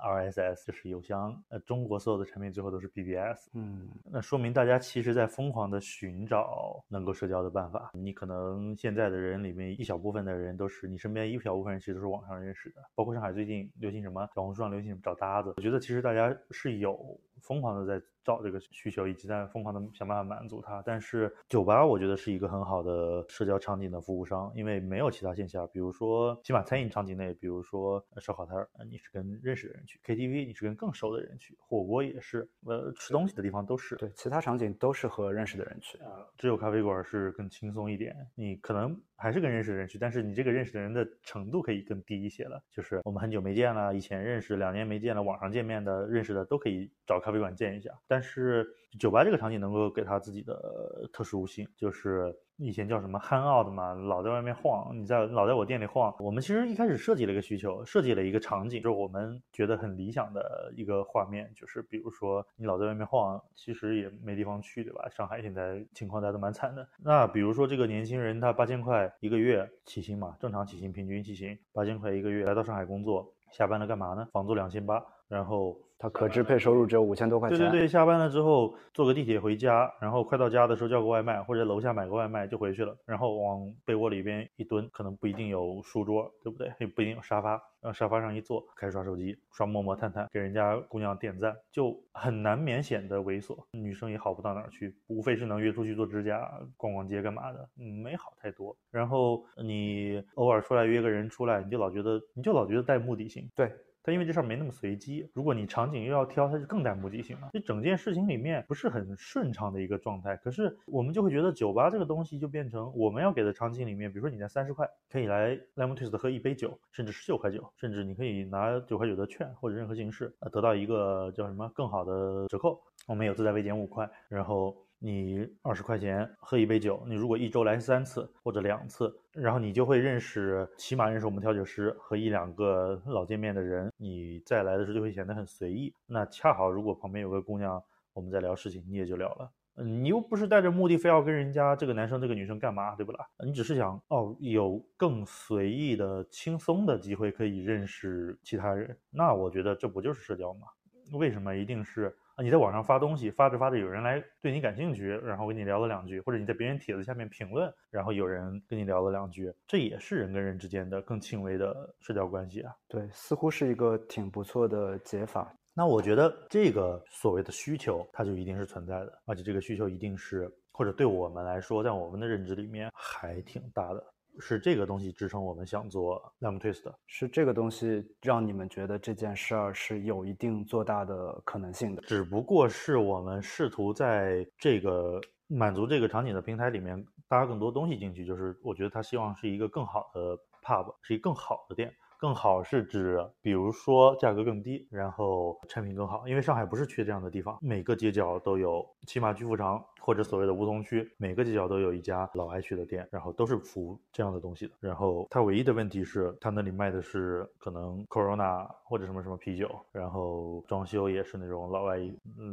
[0.05, 1.41] RSS，就是邮箱。
[1.51, 3.49] 呃，中国所有的产品最后都是 BBS。
[3.55, 7.93] 嗯，那说明大家其实在疯狂的寻找能够社交的办法。
[7.95, 9.67] 你可能现在的人里面。
[9.77, 12.83] 一小部分分的人都是你身边一小部分人，其实都是网上认识的。
[12.95, 15.55] 包括上海最近流行什么，小红书上流行找搭子。
[15.57, 18.05] 我觉得其实大家是有疯狂的在。
[18.27, 20.83] 找这个需求，以及在疯狂的想办法满足它。
[20.85, 33.95] 但是酒吧，我觉得是一个很好的社交场景的服务商，因为没有其他线下，比如说起码餐饮场景内，比如说烧烤摊儿，你是跟认识的人去；KTV，你是跟更熟的人去；火锅也是，呃，吃东西的地方都是。
[33.95, 36.27] 对，其他场景都是和认识的人去啊。
[36.37, 42.61] 只有咖啡馆是更轻松一点，你可能还是跟认识的人去，但是你这个认识的人的程度可以更低一些了。
[42.71, 47.91] 就是我们很久没见了，以前认识两年没见了，网上见面的认识的都可以找咖啡馆见一下。
[48.09, 48.67] 但但是
[48.99, 56.17] 酒吧这个场景能够给他自己的特殊性，就是以前叫什么憨奥的嘛，老在外面晃，你在老在我店里晃。
[56.19, 65.07] 我们其实一开始设计了一个需求，设计了一个场景，就是我们觉得很理想的一个画面，就是比如说你老在外面晃，其实也没地方去，对吧？
[65.11, 66.89] 上海现在情况大家都蛮惨的。
[67.05, 74.27] 那比如说这个年轻人，他八千块一个月起薪嘛，正常起薪，平均起薪八千块一个月，来到上海工作，下班了干嘛呢？
[74.33, 75.05] 房租两千八。
[75.29, 77.59] 然后他可支配收入只有五千多块钱。
[77.59, 82.95] 对对对，下班了之后坐个地铁回家，然后快到家的时候叫个外卖，或者楼下买个外卖就回去了。
[83.07, 86.71] 然后往被窝里边一蹲，可能不一定有书桌，对不对？
[86.79, 93.57] 也不一定有沙发，往沙发上一坐，开始刷手机，刷陌陌、探探，给人家姑娘点赞，就很难免显得猥琐。
[93.71, 98.77] 女生也好不到哪儿去，无非是能约出去做指甲、逛逛街干嘛的，嗯，没好太多。
[98.91, 103.49] 然后你偶尔出来约个人出来，你就老觉得，你就老觉得带目的性。
[103.55, 103.73] 对。
[104.07, 105.29] 他因为这事儿没那么随机。
[105.33, 107.51] 如果你场景又要挑，它就更带目的性了。
[107.53, 110.37] 就整件事情里面不是很顺畅的一个状态。
[110.37, 122.81] 可是我们就会觉得酒吧这个东西就变成我们要给的场景里面，比如说你在三十块可以来 Lemon Twist 喝一杯酒，甚至十九块九，甚至你可以拿九块九的券或者任何形式得到一个叫什么更好的折扣。
[123.09, 124.77] 我们有自带微减五块，然后。
[124.99, 133.93] 你二十块钱喝一杯酒，你如果一周来三次或者两次，然后你就会认识，起码认识我们调酒师和一两个老见面的人。
[133.99, 135.93] 你再来的时候就会显得很随意。
[136.07, 137.83] 那恰好如果旁边有个姑娘，
[138.15, 139.51] 我们在聊事情，你也就聊了。
[139.77, 143.27] 嗯，你又不是带着目的非要跟人家这个男生这个女生干嘛，对不啦？
[143.45, 148.97] 你只是想哦，有更随意的、轻松的机会可以认识其他人。
[149.11, 150.67] 那我觉得这不就是社交吗？
[151.13, 152.17] 为什么一定是？
[152.37, 162.75] 啊，你在网上发东西，发着发着有人来对你感兴趣，然后跟你聊了两句，或者你在别人帖子下面评论，然后有人跟你聊了两句，这也是人跟人之间的更轻微的社交关系啊。
[162.89, 165.51] 对，似乎是一个挺不错的解法。
[165.73, 174.05] 那我觉得这个所谓的需求，它就一定是存在的，而且这个需求一定是，或者对我们来说，在我们的认知里面还挺大的。
[174.39, 182.03] 是这个东西支撑我们想做 Lemon Twist 的，是这个东西让你们觉得这件事儿是有一定做大的可能性的。
[182.03, 191.93] 只不过是我们试图在这个满足这个场景的平台里面搭更多东西进去，就是我觉得他希望是一个更好的 pub，是一个更好的店。
[192.19, 196.27] 更好是指，比如说价格更低，然后产品更好。
[196.27, 204.73] 因为上海不是缺这样的地方，每个街角都有，起码巨富长或者所谓的梧桐区，每个街角都有一家老爱去的店，然后都是服务这样的东西的。
[204.81, 211.99] 然后它唯一的问题是，它那里卖的是可能 Corona 或者什么什么啤酒，然后装修也是那种老外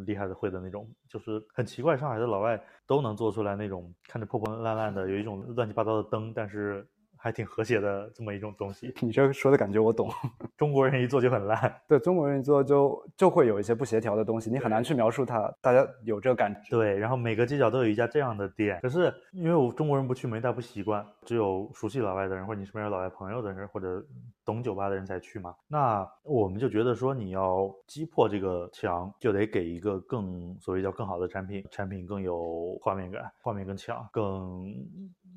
[0.05, 6.85] 厉害的会的那种，就是很奇怪，上海的老外都能做出来那种看着破破烂烂的，有一种乱七八糟的灯，但是。
[7.23, 10.11] 还挺和谐的这么一种东西，你这说的感觉我懂。
[10.57, 15.49] 中国人一做就很烂，对中国人一做就就会有一些不协调的东西，你很难去描述它。
[15.61, 16.59] 大家有这个感觉。
[16.69, 24.05] 对，然后每个街角都有一家这样的店，可是因为我中国人不去，没大不习惯，只有熟悉老外的人或者你身边有老外朋友的人或者
[24.45, 25.55] 懂酒吧的人才去嘛。
[25.67, 34.73] 那我们就觉得说，你要击破这个墙，就得给一个更所谓叫更好的产品，产品更有画面感，画面更强，更。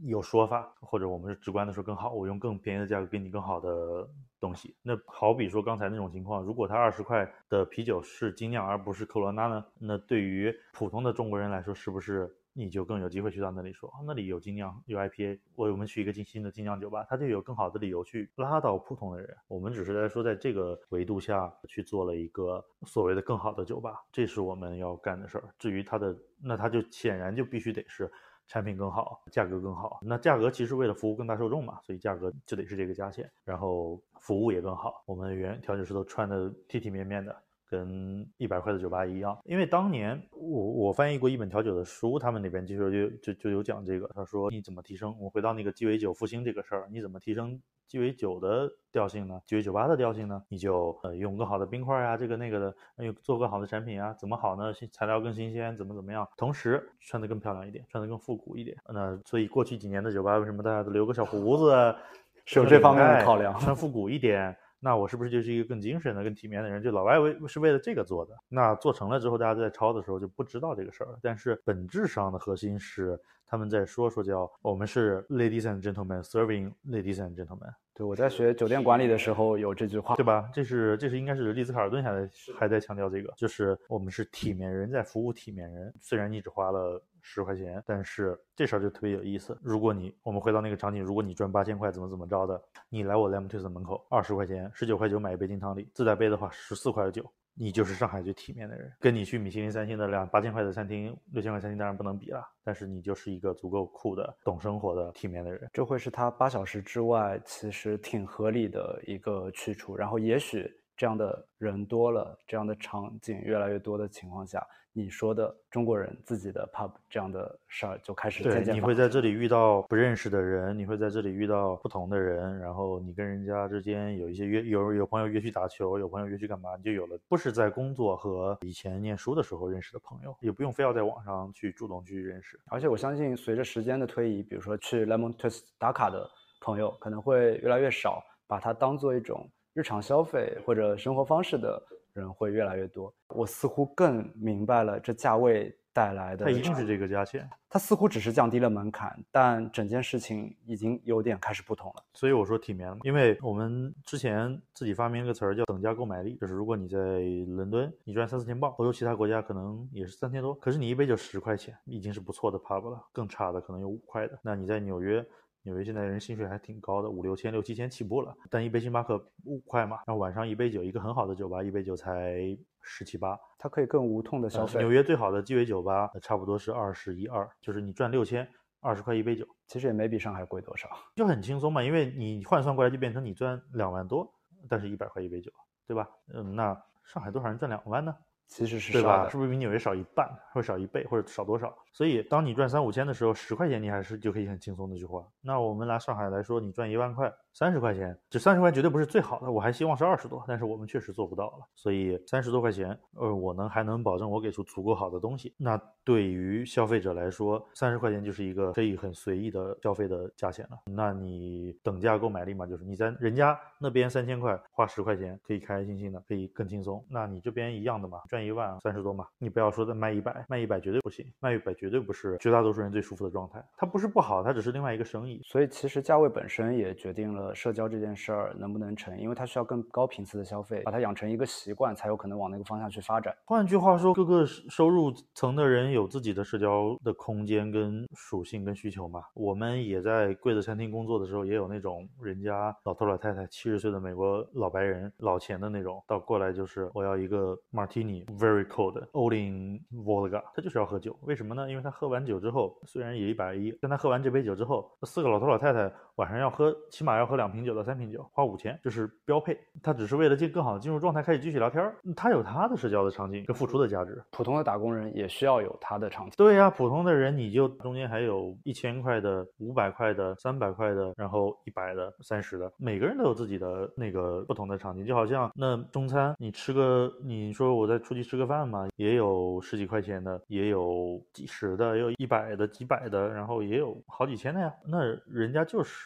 [0.02, 4.06] 有说法，或者我们是直观的说更好，我用更便宜的价格给你更好的
[4.38, 4.76] 东西。
[4.82, 9.64] 那好比说刚才那种情况，如果他二十块的啤酒是精酿而不是科罗娜呢？
[9.78, 19.36] 那对于普通的中国人来说，是不是你就更有机会去到那里说，啊那里有精酿有 IPA，我我们去一个新新的精酿酒吧，他就有更好的理由去拉到普通的人。
[19.46, 25.44] 我们只是在说，在这个维度下去做了一个所谓的更好的酒吧，这是我们要干的事儿。
[25.58, 28.10] 至于它的，那它就显然就必须得是。
[28.48, 29.98] 产品更好，价格更好。
[30.00, 33.28] 那价格其实为了服务更大受众嘛，所以价格就得是这个价钱。
[33.44, 37.36] 然后服务也更好，我们原调酒师都穿的体体面面的，
[37.68, 39.38] 跟一百块的酒吧一样。
[39.44, 45.14] 因为当年我我翻译过一本调酒的书，他们那边就说就就就有讲这个，他说你怎么提升？
[45.20, 47.60] 我回到那个鸡尾酒复兴这个事儿，你怎么提升？
[47.86, 49.40] 鸡尾酒的调性呢？
[49.46, 50.42] 鸡尾酒吧的调性呢？
[50.48, 54.72] 你就呃用更好的冰块啊，这个那个的，用做更好的产品啊，怎么好呢？
[54.90, 56.28] 材料更新鲜，怎么怎么样？
[56.36, 58.76] 同时穿得更漂亮一点，穿得更复古一点。
[58.88, 61.94] 那所以过去几年的酒吧为什么大家都留个小胡子？
[62.44, 63.56] 是有这方面的考量。
[63.58, 66.82] 穿复古一点，那我是不是就是一个更精神的、更体面的人？
[66.82, 68.36] 就老外为是为了这个做的。
[68.48, 71.18] 那做成了之后，大家在抄的时候就不知道这个事儿了。
[71.22, 73.20] 但是本质上的核心是。
[73.48, 77.72] 他们在说说叫我们是 ladies and gentlemen serving ladies and gentlemen。
[77.94, 80.50] 对，我在学酒店管理的时候有这句话，对吧？
[80.52, 85.94] 这是这是应该是丽兹卡尔顿还在还在强调这个，就是我们是体面人在服务体面人。
[86.00, 89.58] 虽然你只花了十块钱，但是这事儿就特别有意思。
[89.60, 97.28] 如果你我们回到那个场景，如果你赚八千块怎么怎么着的，你来我 Lemon Twist 门口二十块钱，十九块九买一杯金汤力，自带杯的话十四块九。
[97.58, 105.66] 你就是上海最体面的人，跟你去米其林三星的两八千块的餐厅、六千块餐厅当然不能比了，但是你就是一个足够酷的、懂生活的、体面的人。
[105.72, 114.62] 这会是他八小时之外其实挺合理的一个去处，然后也许这样的人多了，这样的场景越来越多的情况下。
[114.98, 118.74] 你说的中国人自己的 pub 这样的事儿就开始渐渐。
[118.74, 132.58] 你会在这里遇到不认识的人，你会在这里遇到不同的人，然后你跟人家之间有一些约，有有朋友约去打球，有朋友约去干嘛，你就有了不是在工作和以前念书的时候认识的朋友，也不用非要在网上去主动去认识。
[132.70, 136.26] 而且我相信，随着时间的推移，比如说去 Lemon Twist 打卡的
[136.62, 141.82] 朋友可能会越来越少，把它当做一种日常消费或者生活方式的。
[142.20, 147.48] 人会越来越多，我似乎更明白了这价位带来的，它一定是这个价钱。
[147.68, 152.02] 它似乎只是降低了门槛，但整件事情已经有点开始不同了。
[152.14, 156.98] 所以我说体面了，因为我们之前自己发明一个词儿叫等价购买力，就是如果你在
[157.48, 164.38] 伦敦你赚三四千镑，欧洲其他国家可能也是三千多，可是你一杯就十块钱，已经是不错的 pub 了，更差的可能有五块的。
[164.42, 165.26] 那你在纽约。
[165.66, 174.78] 纽约现在人薪水还挺高的，五六千、六七千起步了，但一杯星巴克五块嘛，然后晚上一杯酒，一个很好的酒吧，一杯酒才十七八，它可以更无痛的消费。
[174.78, 178.48] 纽约最好的鸡尾酒吧差不多是二十一二，就是你赚六千，
[178.80, 184.32] 二十块一杯酒，其实也没比上海贵多少，就很轻松嘛，因为你换算过来就变成你赚两万多，
[184.68, 185.50] 但是一百块一杯酒，
[185.84, 186.08] 对吧？
[186.32, 188.14] 嗯，那上海多少人赚两万呢？
[188.46, 189.28] 其实是对吧？
[189.28, 191.76] 是不是比纽约少一半，或者少一倍，或者少多少？
[191.96, 195.26] 所以，当你赚三五千的时候，十块钱你还是就可以很轻松的去花。
[195.40, 201.66] 那我们拿上海来说，你赚一万块，三十块钱，这三十块绝对不是最好的，我还希望是二十多，但是我们确实做不到了。
[201.74, 205.54] 所以三十多块钱，呃，我能还能保证我给出足够好的东西。
[205.56, 210.78] 那对于消费者来说，三十块钱就是一个可以很随意的消费的价钱了。
[210.92, 217.02] 那你等价购买力嘛，就是你在人家那边三千块花十块钱可以开开心心的，可以更轻松。
[217.08, 221.85] 那你这边一样的嘛，赚一万三十多嘛，你不要说再卖一百，卖一百绝对不行，卖一百绝。
[221.86, 225.40] 绝对不是绝大多数人最舒服的状态，它不是不好，它只是另外一个生意。
[225.44, 233.32] 所以其实价位本身也决定了社交这件事儿能不能成，因为它需要更高频次的消费，把它养成一个习惯，才有可能往那个方向去发展。
[233.44, 239.22] 换句话说，各个收入层的人有自己的社交的空间跟属性跟需求嘛。
[239.34, 251.68] 我们也在贵的餐厅工作的时候，也有那种人家老头老太太七十岁的美国老白人老钱的那种，到过来就是我要一个 martini very cold，old in vodka，他就是要喝酒，为什么呢？
[251.68, 259.56] 因为因为他喝完酒之后，虽然也一百一，但他喝完这杯酒之后，四个老头老太太晚上要喝，起码要喝两瓶酒到三瓶酒，花五千，这是标配。
[259.82, 261.92] 他只是为了进更好的进入状态，开始继续聊天。
[262.16, 264.20] 他有他的社交的场景跟付出的价值。
[264.30, 266.32] 普通的打工人也需要有他的场景。
[266.36, 275.04] 对呀，普通的人你就中间还有一千块的、五百块的、三百块的，然后一百的、三十的，每个人都有自己的那个不同的场景。
[275.04, 281.76] 就好像那中餐，你吃个，你说我再出去吃个饭嘛，也有十几块钱的，也有几十。
[281.76, 284.72] 的也有一百的、几百的，然后也有好几千的呀。
[284.86, 286.05] 那人家就是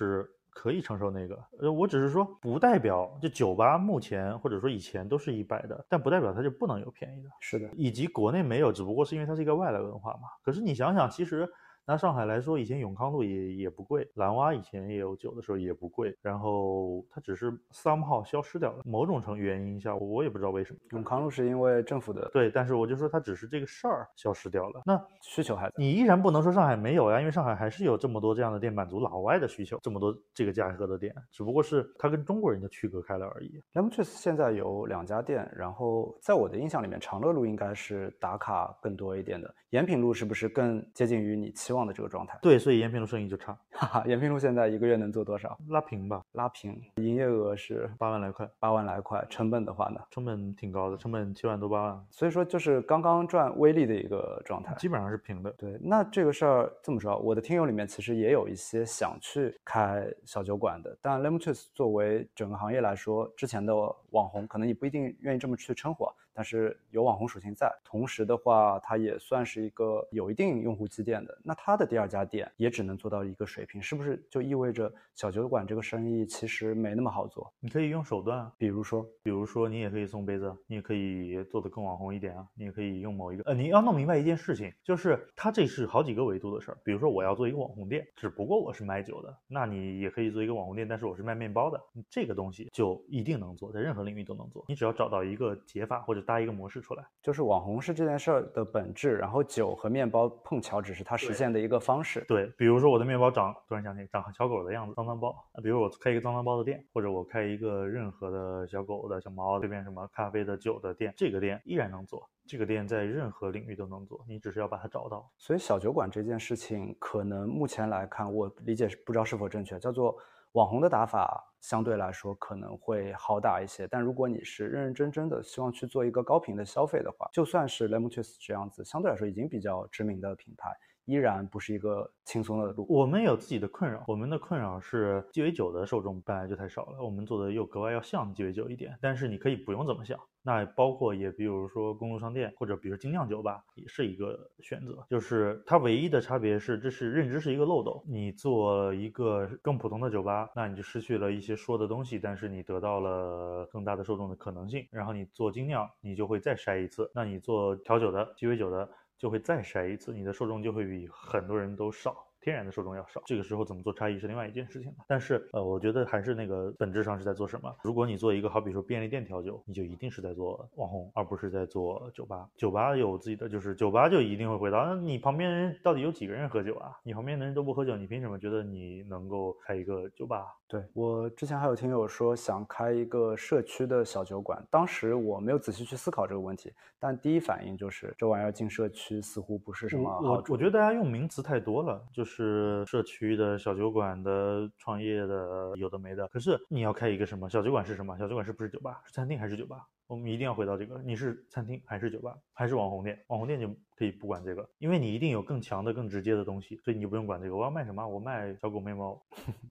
[0.50, 1.38] 可以承受那个。
[1.60, 7.28] 呃，我只是说，不代表就酒吧目前或者说以前都是一百的，但不代表它就不能有便宜的。
[7.40, 10.28] 是的，以及国内没有，只不过是因为它是一个外来文化嘛。
[10.42, 11.48] 可是你想想，其实。
[11.90, 20.78] 拿上海来说，以前永康路也也不贵，蓝蛙以前也有酒的时候也不贵，然后它只是 somehow 消失掉了，某种程原因下，我也不知道为什么。
[20.90, 33.60] 永康路是因为政府的对，但是我就说它只是这个事儿消失掉了，那需求还在，你依然不能说上海没有呀，因为上海还是有这么多这样的店满足老外的需求，这么多这个价格的店，只不过是它跟中国人的区隔开了而已。
[33.74, 42.38] Lemon Twist 现在有两家店，然后在我的印象里面，长乐路应该是打卡更多一点的，延平路是不是更接近于你期望的这个状态？
[42.42, 42.58] 对。
[42.58, 44.04] 所以延平路生意就差，哈哈。
[44.06, 45.58] 延平路现在一个月能做多少？
[45.68, 46.80] 拉平吧，拉平。
[46.96, 49.24] 营业额是八万来块，八万来块。
[49.30, 50.00] 成本的话呢？
[50.10, 52.06] 成本挺高的，成本七万多八万。
[52.10, 55.50] 所以说就是刚刚赚微利的一个状态，基本上是平的。
[55.52, 63.74] 对，那这个事儿这么说，我的听友里面其实也有一些想去开小酒馆的，但 Lemon Twist 作为整个行业来说，之前的
[64.10, 66.06] 网红，可能你不一定愿意这么去称呼。
[66.40, 71.38] 但是有网红属性在，同时的话，它也算是一个有一定用户积淀的。
[71.44, 77.52] 那它的第二家店也只能做到一个水平，是不是就意味着小酒馆这个生意其实没那么好做？
[77.60, 82.48] 你可以用手段，比如说，比如说你也可以送杯子，你也可以做的更网红一点啊。
[82.54, 86.78] 你也可以用某一个，呃，你要弄明白一件事情，就是它这是好几个维度的事儿。
[86.82, 91.78] 比如说我要做一个网红店，只不过我是卖酒的，那你也可以做一个网红店，但是我是卖面包的，
[92.08, 94.64] 这个东西就一定能做，在任何领域都能做。
[94.66, 97.04] 你只要找到一个解法或者搭一个模式出来。
[97.20, 102.24] 就是网红是这件事儿的本质，然后酒和面包碰巧只是它实现的一个方式。
[102.28, 105.34] 对，比如说我的面包长，突然想起长小狗的样子，脏脏包。
[105.60, 112.22] 比如我开一个脏脏包的店，或者我开一个任何的小狗的小猫，这边什么咖啡的酒的店，这个店依然能做。
[112.46, 115.28] 这个店在任何领域都能做，你只是要把它找到。
[115.36, 120.16] 所以小酒馆这件事情，可能目前来看，我理解不知道是否正确，叫做。
[120.52, 130.70] 网红的打法相对来说可能会好打一些，但如果你是认认真真的希望去做一个高频的消费的话，就算是 Lemon Twist 这样子，相对来说已经比较知名的品牌。
[131.10, 132.86] 依然不是一个轻松的路。
[132.88, 138.96] 我们有自己的困扰，我们的困扰是鸡尾酒的受众本来就太少了，我们做的又格外要像鸡尾酒一点。
[139.00, 145.04] 但是你可以不用这么像，那包括也比如说公路商店，或者比如精酿酒吧，也是一个选择。
[145.08, 148.02] 就是它唯一的差别是，这是认知是一个漏斗。
[148.06, 154.86] 你做一个更普通的酒吧，那你就失去了一些说的东西，但是你得到了更大的受众的可能性。
[154.90, 157.10] 然后你做精酿，你就会再筛一次。
[157.14, 158.88] 那你做调酒的鸡尾酒的。
[159.20, 162.26] 就会再筛一次，你的受众就会比很多人都少。
[162.40, 165.04] 天然的受众要少，这个时候怎么做差异是另外一件事情了。
[165.06, 167.70] 但是，呃，我觉得还是那个本质上是在做什么。
[167.82, 172.48] 如果你做一个好比说便利店调酒，你就一定是在做网红，而不是在做酒吧。
[172.56, 176.98] 酒吧有自己的，就是酒吧就一定会回答，那你旁边人到底有几个人喝酒啊？
[177.02, 180.46] 你旁边的人都不喝酒，你凭什么觉得你能够开一个酒吧？
[180.70, 196.28] 对我之前还有听友说想开一个社区的小酒馆，当时我没有仔细去思考这个问题，但第一反应就是这玩意儿进社区似乎不是什么好我我觉得大家用名词太多了，就是社区的小酒馆的创业的有的没的。
[196.28, 198.16] 可是你要开一个什么小酒馆是什么？
[198.16, 199.02] 小酒馆是不是酒吧？
[199.04, 199.88] 是餐厅还是酒吧？
[200.10, 203.16] 我们一定要回到这个，你是餐厅还是酒吧，还是网红店？
[203.28, 207.56] 网红店就可以不管这个，因为你一定有更强的、更直接的东西，所以你不用管这个。
[207.56, 208.04] 我要卖什么？
[208.04, 209.16] 我卖小狗、眉毛，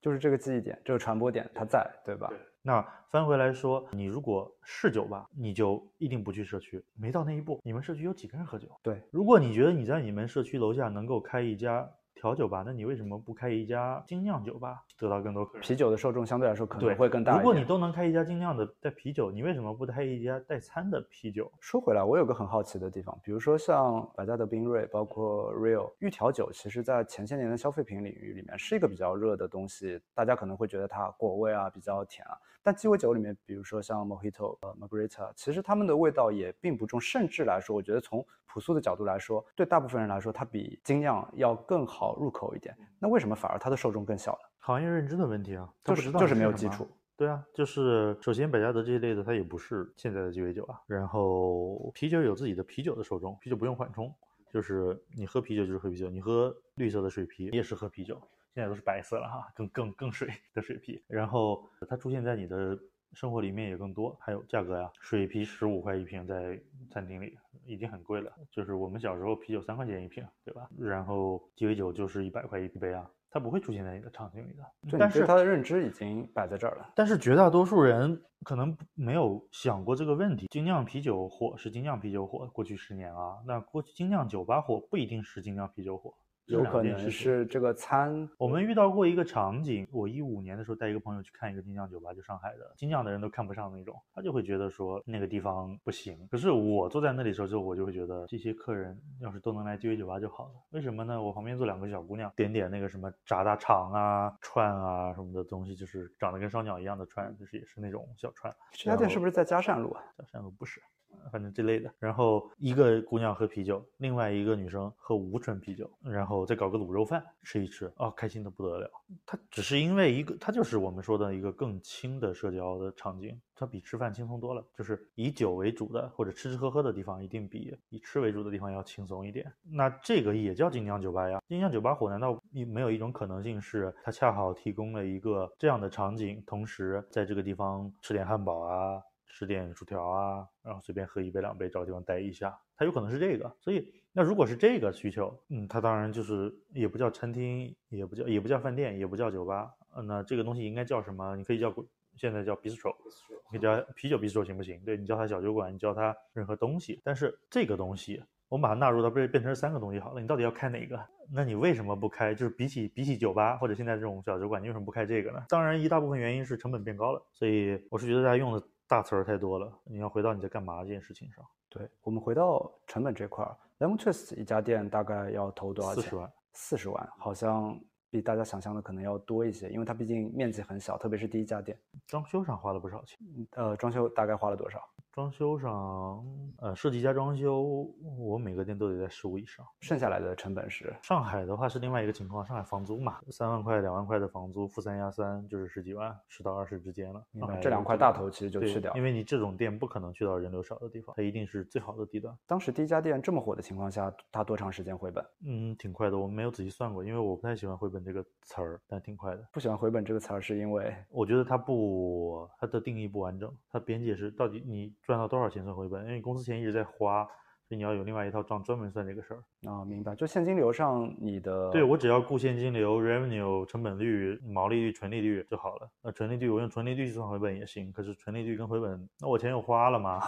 [0.01, 2.31] 就是这个记忆点，这个传播点它在，对吧？
[2.61, 7.59] 那翻回来说，你如果是酒吧，你就一定不去社区，没到那一步。
[7.61, 8.69] 你们社区有几个人喝酒？
[8.81, 11.85] 对，如果你觉得你在你们社区楼下能够开一家。
[12.19, 15.61] 调酒吧，那你为什么不开一家精酿酒吧，得到更多客人？
[15.61, 17.37] 啤酒的受众相对来说可能会更大。
[17.37, 21.49] 如果你都能开一家精酿的带啤酒，你为什么不开一家带餐的啤酒？
[21.61, 32.35] 说回来，我有个很好奇的地方，比如说像百加得冰锐，包括 Real 预调酒，其实在前些年的消费品领域里面是一个比较热的东西，大家可能会觉得它果味啊比较甜啊。
[32.69, 42.77] 但鸡尾酒里面，比如说像 Mojito、呃 Margarita，其实它们的味道也并不重，甚至来说，我觉得从朴素的角度来说，对大部分人来说，它比精酿要更好入口一点。
[42.99, 44.49] 那为什么反而它的受众更小呢？
[44.59, 46.87] 行业认知的问题啊，就是就是没有基础。
[47.17, 50.79] 对啊，就是首先百加得这一类的，它也不是现在的鸡尾酒啊。
[50.85, 54.13] 然后啤酒有自己的啤酒的受众，啤酒不用缓冲，
[54.53, 58.21] 就是你喝啤酒就是喝啤酒，你喝绿色的水啤也是喝啤酒。
[58.53, 62.77] 现在都是白色了哈，更更更水的水啤，然后它出现在你的
[63.13, 64.17] 生活里面也更多。
[64.19, 68.31] 还有价格呀，水啤十五块一瓶，在餐厅里已经很贵了。
[68.51, 70.69] 就是我们小时候啤酒三块钱一瓶，对吧？
[70.77, 74.97] 然后鸡尾酒就是一百块一杯啊，它不会出现在你的场景里的。
[74.97, 76.91] 但是它的认知已经摆在这儿了。
[76.95, 80.47] 但是绝大多数人可能没有想过这个问题。
[80.47, 86.13] 精酿啤酒火是精酿啤酒火，过去十年啊，那过去精酿酒吧火不一定是精酿啤酒火。
[86.49, 88.27] 有可能是这个餐。
[88.37, 96.27] 我们遇到过一个场景，我一五年的时候带一个朋友去看一个金匠酒吧，就上海的金匠的人都看不上那种，他就会觉得说那个地方不行。
[96.29, 100.51] 可是我坐在那里时候，就我就会觉得这些客人要是都能来鸡尾酒吧就好了。
[100.71, 101.21] 为什么呢？
[101.21, 108.53] 我旁边坐两个小姑娘，点点那个什么炸大肠啊、串啊什么的东西，就是长得跟烧鸟一样的串，就是也是那种小串。
[108.71, 110.03] 这家店是不是在嘉善路啊？
[110.17, 110.81] 嘉善路不是。
[111.31, 118.89] 反正这类的，然后一个姑娘喝啤酒，另外一个女生喝无醇啤酒，然后再搞个卤肉饭吃一吃，哦，开心的不得了。
[119.25, 124.65] 它只是因为一个，它就是我们说的一个更轻的社交的场景，它比吃饭轻松多了。
[124.75, 129.51] 就是以酒为主的或者吃吃喝喝的地方，一定比以吃为主的地方要轻松一点。
[129.71, 131.41] 那这个也叫精酿酒吧呀？
[131.47, 139.01] 精酿酒吧火，难道没有一种可能性是它恰好提供了一个这样的场景，同时在这个地方吃点汉堡啊？
[139.29, 143.55] 吃点薯条啊，然后随便喝一杯两杯，找个地方待一下，它有可能是这个。
[143.61, 151.35] 所以，那如果是这个需求，嗯，它当然就是也不叫餐厅，也不叫也不叫饭店，也不叫酒吧，呃，那这个东西应该叫什么？
[151.35, 151.73] 你可以叫
[152.17, 152.93] 现在叫 bistro，
[153.51, 154.83] 你可以叫啤酒 bistro 行不行？
[154.83, 160.99] 对你叫它小酒馆，你叫它任何东西，但是这个东西我们把它纳入到变变成三个东西好了，你到底要开哪个？
[161.31, 162.33] 那你为什么不开？
[162.33, 165.45] 就是比起比起酒吧或者现在这种小酒馆，你为什么不开这个呢？
[165.47, 167.23] 当然，一大部分原因是成本变高了。
[167.31, 168.61] 所以我是觉得大家用的。
[168.89, 171.45] 大词儿太多了，你要回到你在干嘛这件事情上。
[171.69, 176.01] 对我们回到成本这块儿，Lemon Twist 一家店大概要投多少钱？
[176.01, 176.31] 四十万。
[176.53, 177.79] 四十万，好像
[178.09, 181.79] 比大家想象的可能要多一些，因为它毕竟面积很小，特别是第一家店。
[182.07, 183.19] 装修上花了不少钱。
[183.51, 184.83] 呃，装修大概花了多少？
[185.11, 186.23] 装修上，
[186.59, 189.65] 呃，设计加装修，我每个店都得在十五以上。
[189.81, 190.95] 剩下来的成本是？
[191.01, 197.23] 上海的话是另外一个情况，上海房租嘛，三万块、两万块的房租，负三压三就是十几万，十到二十之间了。
[197.61, 202.37] 这两块大头其实就去掉，因为你这种店不可能去到人流少的地方，它一定是最好的地段。
[202.45, 205.25] 当时第一家店这么火的情况下，它多长时间回本？
[205.43, 209.45] 嗯，挺快的，我没有仔细算过，因为我不太喜欢回本这个词儿，但挺快的。
[209.51, 216.03] 不喜欢回本这个词儿是因为我觉得它不，它的定义不完整，它边界是到底你赚到多少钱算回本。
[216.03, 217.23] 因为你公司钱一直在花，
[217.67, 219.83] 所以你要有另外一套账专门算这个事儿啊。
[219.83, 225.89] 明白，就现金流上你的对我只要顾现金流、revenue、成本率、毛利率、纯利率就好了。
[226.03, 230.19] 那纯利率我用纯利率去算回本也行，可是纯利率跟回本，那我钱又花了嘛？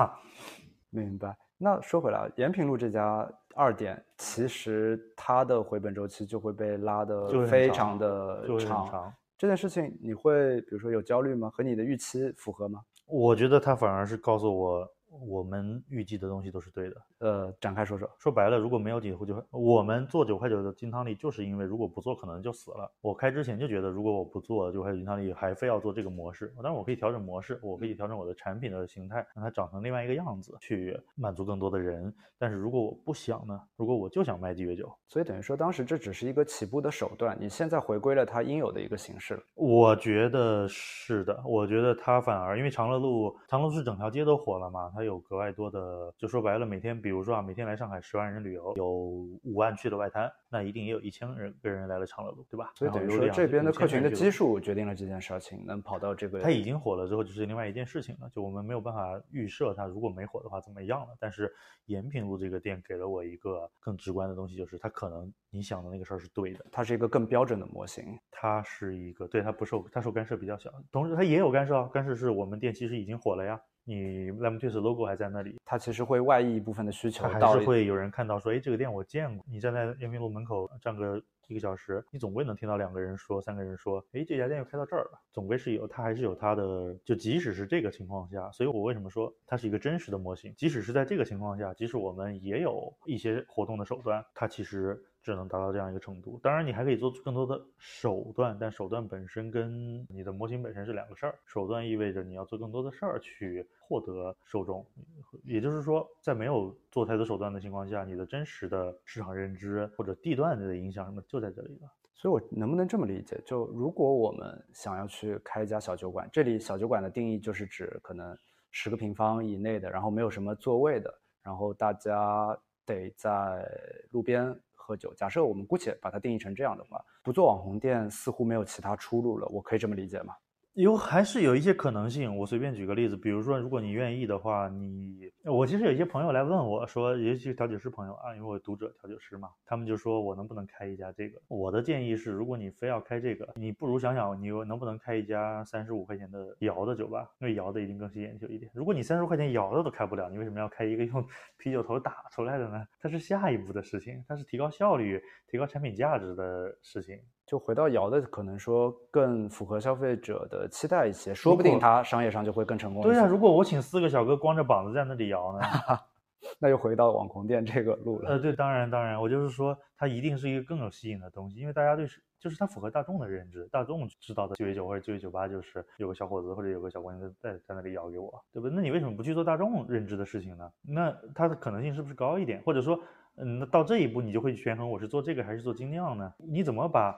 [0.89, 1.37] 明白。
[1.59, 9.13] 那说回来，延平路这家二店，其实它的回本周期就会被拉的非常的长。
[9.37, 11.51] 这件事情你会比如说有焦虑吗？
[11.53, 12.81] 和你的预期符合吗？
[13.11, 16.95] 我觉得他反而是告诉我，我们预计的东西都是对的。
[17.19, 18.09] 呃，展开说说。
[18.17, 22.91] 说白了，如果没有几壶酒，我们做九块九的金汤力，就是因为如果不做，可能就死了。
[23.01, 32.13] 我开之前就觉得，如果我不做九块九金汤力，还非要做这个模式，当然我可以调整模式，我可以调整我的产品的形态，让它长成另外一个样子，去满足更多的人。
[32.37, 33.59] 但是如果我不想呢？
[33.75, 39.43] 如果我就想卖鸡尾酒，所以等于说当时这只是一个起步的手段，你现在回归了它应有的一个形式了。
[39.53, 52.71] 我觉得是的，我觉得它反而因为长乐路，长乐路是整条街都火了嘛，它有格外多的，就说白了，每天比如说啊，每天来上海十万人旅游，有五万去的外滩，那一定也有一千人个人来了长乐路，对吧？
[52.75, 56.39] 所以等于说这边的客群的基数决定了这件事情能跑到这个。
[56.39, 61.07] 它已经火了之后，就是另外一件事情了，就我们没有办法预设它如果没火的话怎么样了。
[61.19, 61.53] 但是
[61.85, 73.61] 延平路这个店给了我一个更直观的东西，就是它可能你想的那个事儿是对的，它是一个更标准的模型，它是一个对它不受它受干涉比较小，同时它也有干涉，干涉是我们店其实已经火了呀。
[73.83, 79.45] 你 Lemon Twist logo 还在那里，它其实会外溢一部分的需求，还是会有人看到说，哎，这个店我见过。
[79.49, 86.95] 你站在延平路门口站个一个小时，你总归能听到两个人说，三个人说，哎，这家店又开到这儿了，总归是有，它还是有它的。
[87.03, 90.53] 就即使是这个情况下，所以我为什么说它是一个真实的模型？
[90.55, 95.03] 即使是在这个情况下，即使我们也有一些活动的手段，它其实。
[95.21, 96.39] 只能达到这样一个程度。
[96.41, 101.37] 当然，你还可以做更多的手段，但手段本身跟你的模型本身是两个事儿。
[101.45, 104.85] 手段意味着你要做更多的事儿去获得受众，
[105.43, 111.91] 也就是说，在没有做太多手段的情况下，你的真实的市场认知或者地段的影响什么就在这里了。
[112.15, 113.39] 所以，我能不能这么理解？
[113.45, 118.37] 就如果我们想要去开一家小酒馆，这里小酒馆的定义就是指可能
[118.71, 121.13] 十个平方以内的，然后没有什么座位的，
[121.43, 123.67] 然后大家得在
[124.11, 124.55] 路边。
[124.81, 130.33] 喝酒，假设我们姑且把它定义成这样的话，不做网红店似乎没有其他出路了，我可以这么理解吗？
[130.75, 132.33] 有还是有一些可能性。
[132.37, 141.41] 我随便举个例子，比如说，如果你愿意的话，你我其实有一些朋友来问我说，尤其是调酒师朋友啊，因为我读者调酒师嘛，他们就说我能不能开一家这个？
[141.49, 148.71] 我的建议是，如果你非要开这个，你不如想想你能不能开一家三十五块钱的摇的酒吧，因为摇的一定更吸眼球一点。
[148.73, 151.21] 如果你三十块钱摇的都开不了，你为什么要开一个用
[151.59, 152.87] 啤酒头打出来的呢？
[153.01, 157.19] 它是下一步的事情，它是提高效率、提高产品价值的事情。
[157.51, 163.03] 就回到摇的，可能说更符合消费者的期待一些，说不定它商业上就会更成功。
[163.03, 165.59] 对呀，如果我请四个小哥光着膀子在那里摇呢，
[166.59, 168.29] 那就回到网红店这个路了。
[168.29, 178.69] 呃，对，当然当然，我就是说它一定是一个更有吸引的东西，因为大家对是就是它符合大众的认知，大众知道的鸡尾酒或者鸡尾酒吧就是有个小伙子或者有个小姑娘在在那里摇给我，对不？
[178.69, 180.71] 那你为什么不去做大众认知的事情呢？
[180.87, 182.61] 那它的可能性是不是高一点？
[182.65, 182.97] 或者说，
[183.35, 186.33] 嗯，那到这一步你就会权衡我是做这个还是做精酿呢？
[186.37, 187.13] 你怎么把？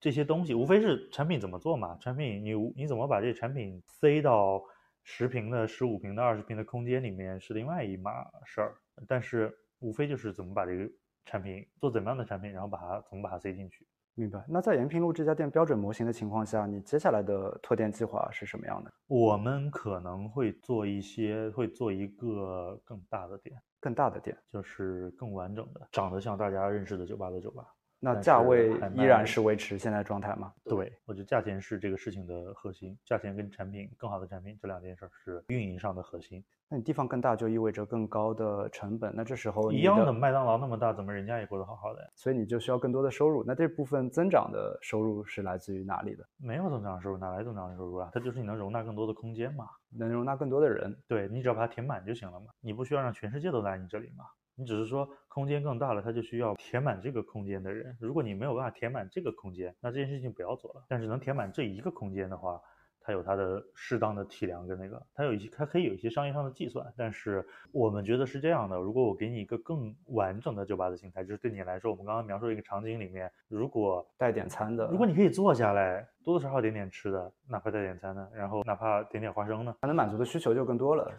[0.00, 1.96] 这些东西无非是产品怎么做嘛？
[2.00, 4.62] 产品你你怎么把这个产品塞到
[5.02, 8.12] 十平的、十五平的、二十平的空间里面是另外一码
[8.44, 8.76] 事儿。
[9.06, 10.90] 但是无非就是怎么把这个
[11.24, 13.86] 产品做怎么样的产品，然后把它怎么把它塞进去。
[14.14, 14.44] 明白。
[14.48, 18.92] 那在延平路这家店标准模型的情况下，你接下来的拓店计划是什么样的？
[19.06, 27.64] 我们可能会做一些，会做一个更大的店，更大的店就是更完整的，长得像大家认识的酒吧的酒吧。
[28.00, 30.52] 那价位依然是维持现在状态吗？
[30.64, 36.44] 对，我觉得价钱是这个事情的核心，价钱跟产品更好的产品这两件事是运营上的核心。
[36.70, 42.08] 那你地方更大就意味着更高的成本，那这时候一样的麦当劳那么大，怎么人家也过得好好的呀？
[42.14, 43.42] 所以你就需要更多的收入。
[43.42, 46.24] 那这部分增长的收入是来自于哪里的？
[46.36, 48.10] 没有增长收入，哪来增长收入啊？
[48.12, 50.94] 它就是你能容纳更多的空间嘛，能容纳更多的人。
[51.08, 54.26] 对你只要把它填满就行了嘛，你不需要让全世界都来你这里嘛。
[54.58, 57.96] 你只是说空间更大了，他就需要填满这个空间的人。
[58.00, 60.84] 如果你没有办法填满这个空间，那这件事情不要做了。
[60.88, 62.60] 但是能填满这一个空间的话，
[63.00, 66.84] 它有它的适当的体量跟那个，它有一些它可以有一些商业上的计算。
[66.96, 81.10] 但是我们觉得是这样的：如果我给你一个更完整的酒吧的形态，就是对你来说，我们刚刚描述一个场景里面，如果带点餐的，如果你可以坐下来，多多少少点点吃的，哪怕带点餐的，然后哪怕点点花生呢，它能满足的需求就更多了。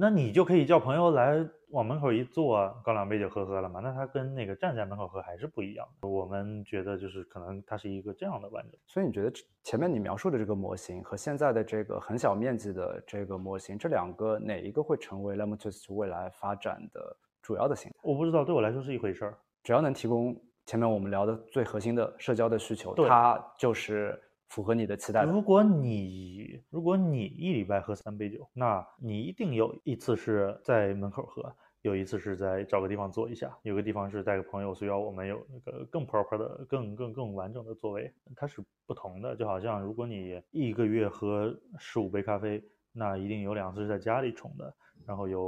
[0.00, 3.80] 那你就可以叫朋友来往门口一坐，搞两杯酒喝喝了嘛？
[3.80, 5.84] 那他跟那个站在门口喝还是不一样。
[6.02, 8.78] 我们觉得就是可能它是一个这样的完整。
[8.86, 9.32] 所以你觉得
[9.64, 17.96] 前面你描述的这个模型和现在的这个很小面积的这个模型，这两个哪一个会成为 Lemon Twist 未来发展的主要的形态？
[18.02, 19.36] 我不知道，对我来说是一回事儿。
[19.64, 24.16] 只要能提供前面我们聊的最核心的社交的需求，它就是。
[24.48, 25.24] 符合你的期待。
[25.24, 39.36] 如果你如果你一礼拜喝三杯酒，那你一定有一次是在门口喝，有一次是在找个地方坐一下，有个地方是带个朋友，需要我们有那个更 proper 的、更更更完整的座位，它是不同的。
[39.36, 44.74] 就好像如果你一个月喝十五杯咖啡，那一定有两次是在家里冲的。
[45.06, 45.42] 然后有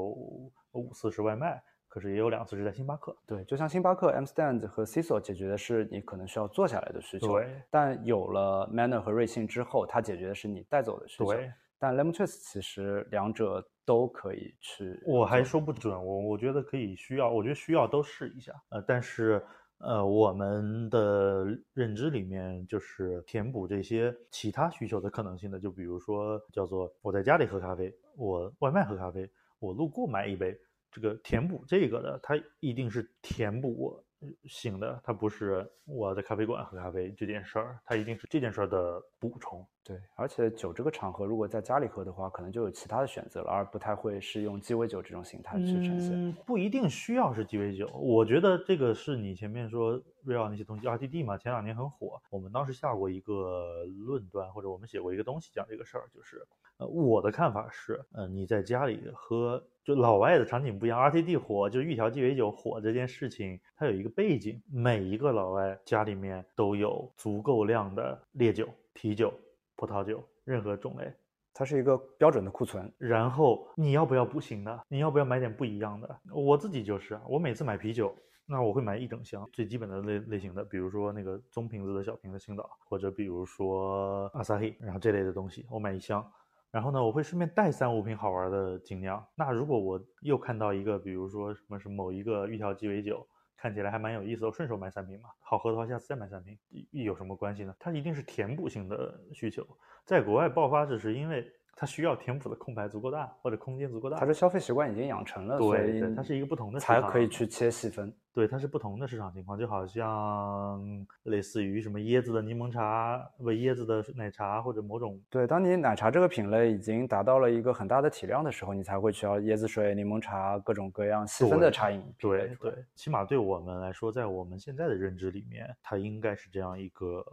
[0.72, 3.14] 五次是外卖，可是也有两次是在星巴克。
[3.26, 7.62] 对，就像星巴克、M Stand 和 c i s o 解决的是你可能需要坐下来的需求，对。
[7.68, 11.26] 但有了 Manner 和瑞幸之后，它解决的是你带走的需求。
[11.26, 11.52] 对。
[11.78, 14.98] 但 Lemon Twist 其实两者都可以去。
[15.04, 18.54] 我还说不准，我我觉得可以需要，我觉得需要都试一下。
[18.70, 19.44] 呃，但是。
[19.82, 29.26] 呃，我们的认知里面就是填补这些其他需求的可能性的，就比如说叫做我在家里喝咖啡，我外卖喝咖啡，
[29.58, 30.54] 我路过买一杯，
[30.90, 34.04] 这个填补这个的，它一定是填补我。
[34.44, 39.66] 醒的，它不是我在咖啡馆喝咖啡这件事儿，它一定是这件事儿的补充。
[39.82, 46.32] 对，而且酒这个场合，如果在家里喝的话，可能就有其他的选择了，而不太会是用鸡尾酒这种形态去呈现。
[46.46, 59.62] 不一定需要是鸡尾酒，我觉得这个是你前面说 real 那些东西，RTD 嘛，前两年很火，我们当时下过一个论断，或者我们写过一个东西讲这个事儿，就是呃，我的看法是，呃，你在家里喝。
[59.82, 69.32] 就老外的场景不一样，RTD 火就玉条鸡尾酒火这件事情，它有一个背景，每一个老外家里面都有足够量的烈酒、啤酒、
[69.80, 71.10] 葡萄酒，任何种类，
[71.54, 72.92] 它是一个标准的库存。
[72.98, 74.84] 然后你要不要不行的？
[74.88, 76.20] 你要不要买点不一样的？
[76.34, 78.14] 我自己就是，我每次买啤酒，
[78.44, 86.22] 那我会买一整箱最基本的类类型的，比如说那个中瓶子的小瓶的青岛，或者比如说阿萨黑，然后这类的东西，我买一箱。
[86.70, 89.24] 然后呢，我会顺便带三五瓶好玩的精酿。
[89.34, 93.26] 那如果我又看到一个，比如说什么是某一个玉条鸡尾酒，
[93.60, 95.28] 看起来还蛮有意思，我顺手买三瓶嘛。
[95.40, 96.56] 好喝的话，下次再买三瓶，
[96.92, 97.74] 有什么关系呢？
[97.78, 99.66] 它一定是填补性的需求。
[100.06, 101.46] 在国外爆发，只是因为
[101.76, 104.16] 它需要填补的空白足够大，或者空间足够大。
[104.16, 108.10] 它的消费习惯已经养成了，对，它是一个不同的才可以去切细分。
[108.32, 115.20] 对，它是不同的市场情况，就好像类似于什么椰子的柠檬茶，不椰子的奶茶或者某种。
[115.28, 122.00] 对，当你奶茶这个品类已经达到了一个很大的体量的时候，你才会需要椰子水、柠檬茶各种各样细分的茶饮。
[122.18, 127.24] 对对，起码对我们来说，在我们现在的认知里面，它应该是这样一个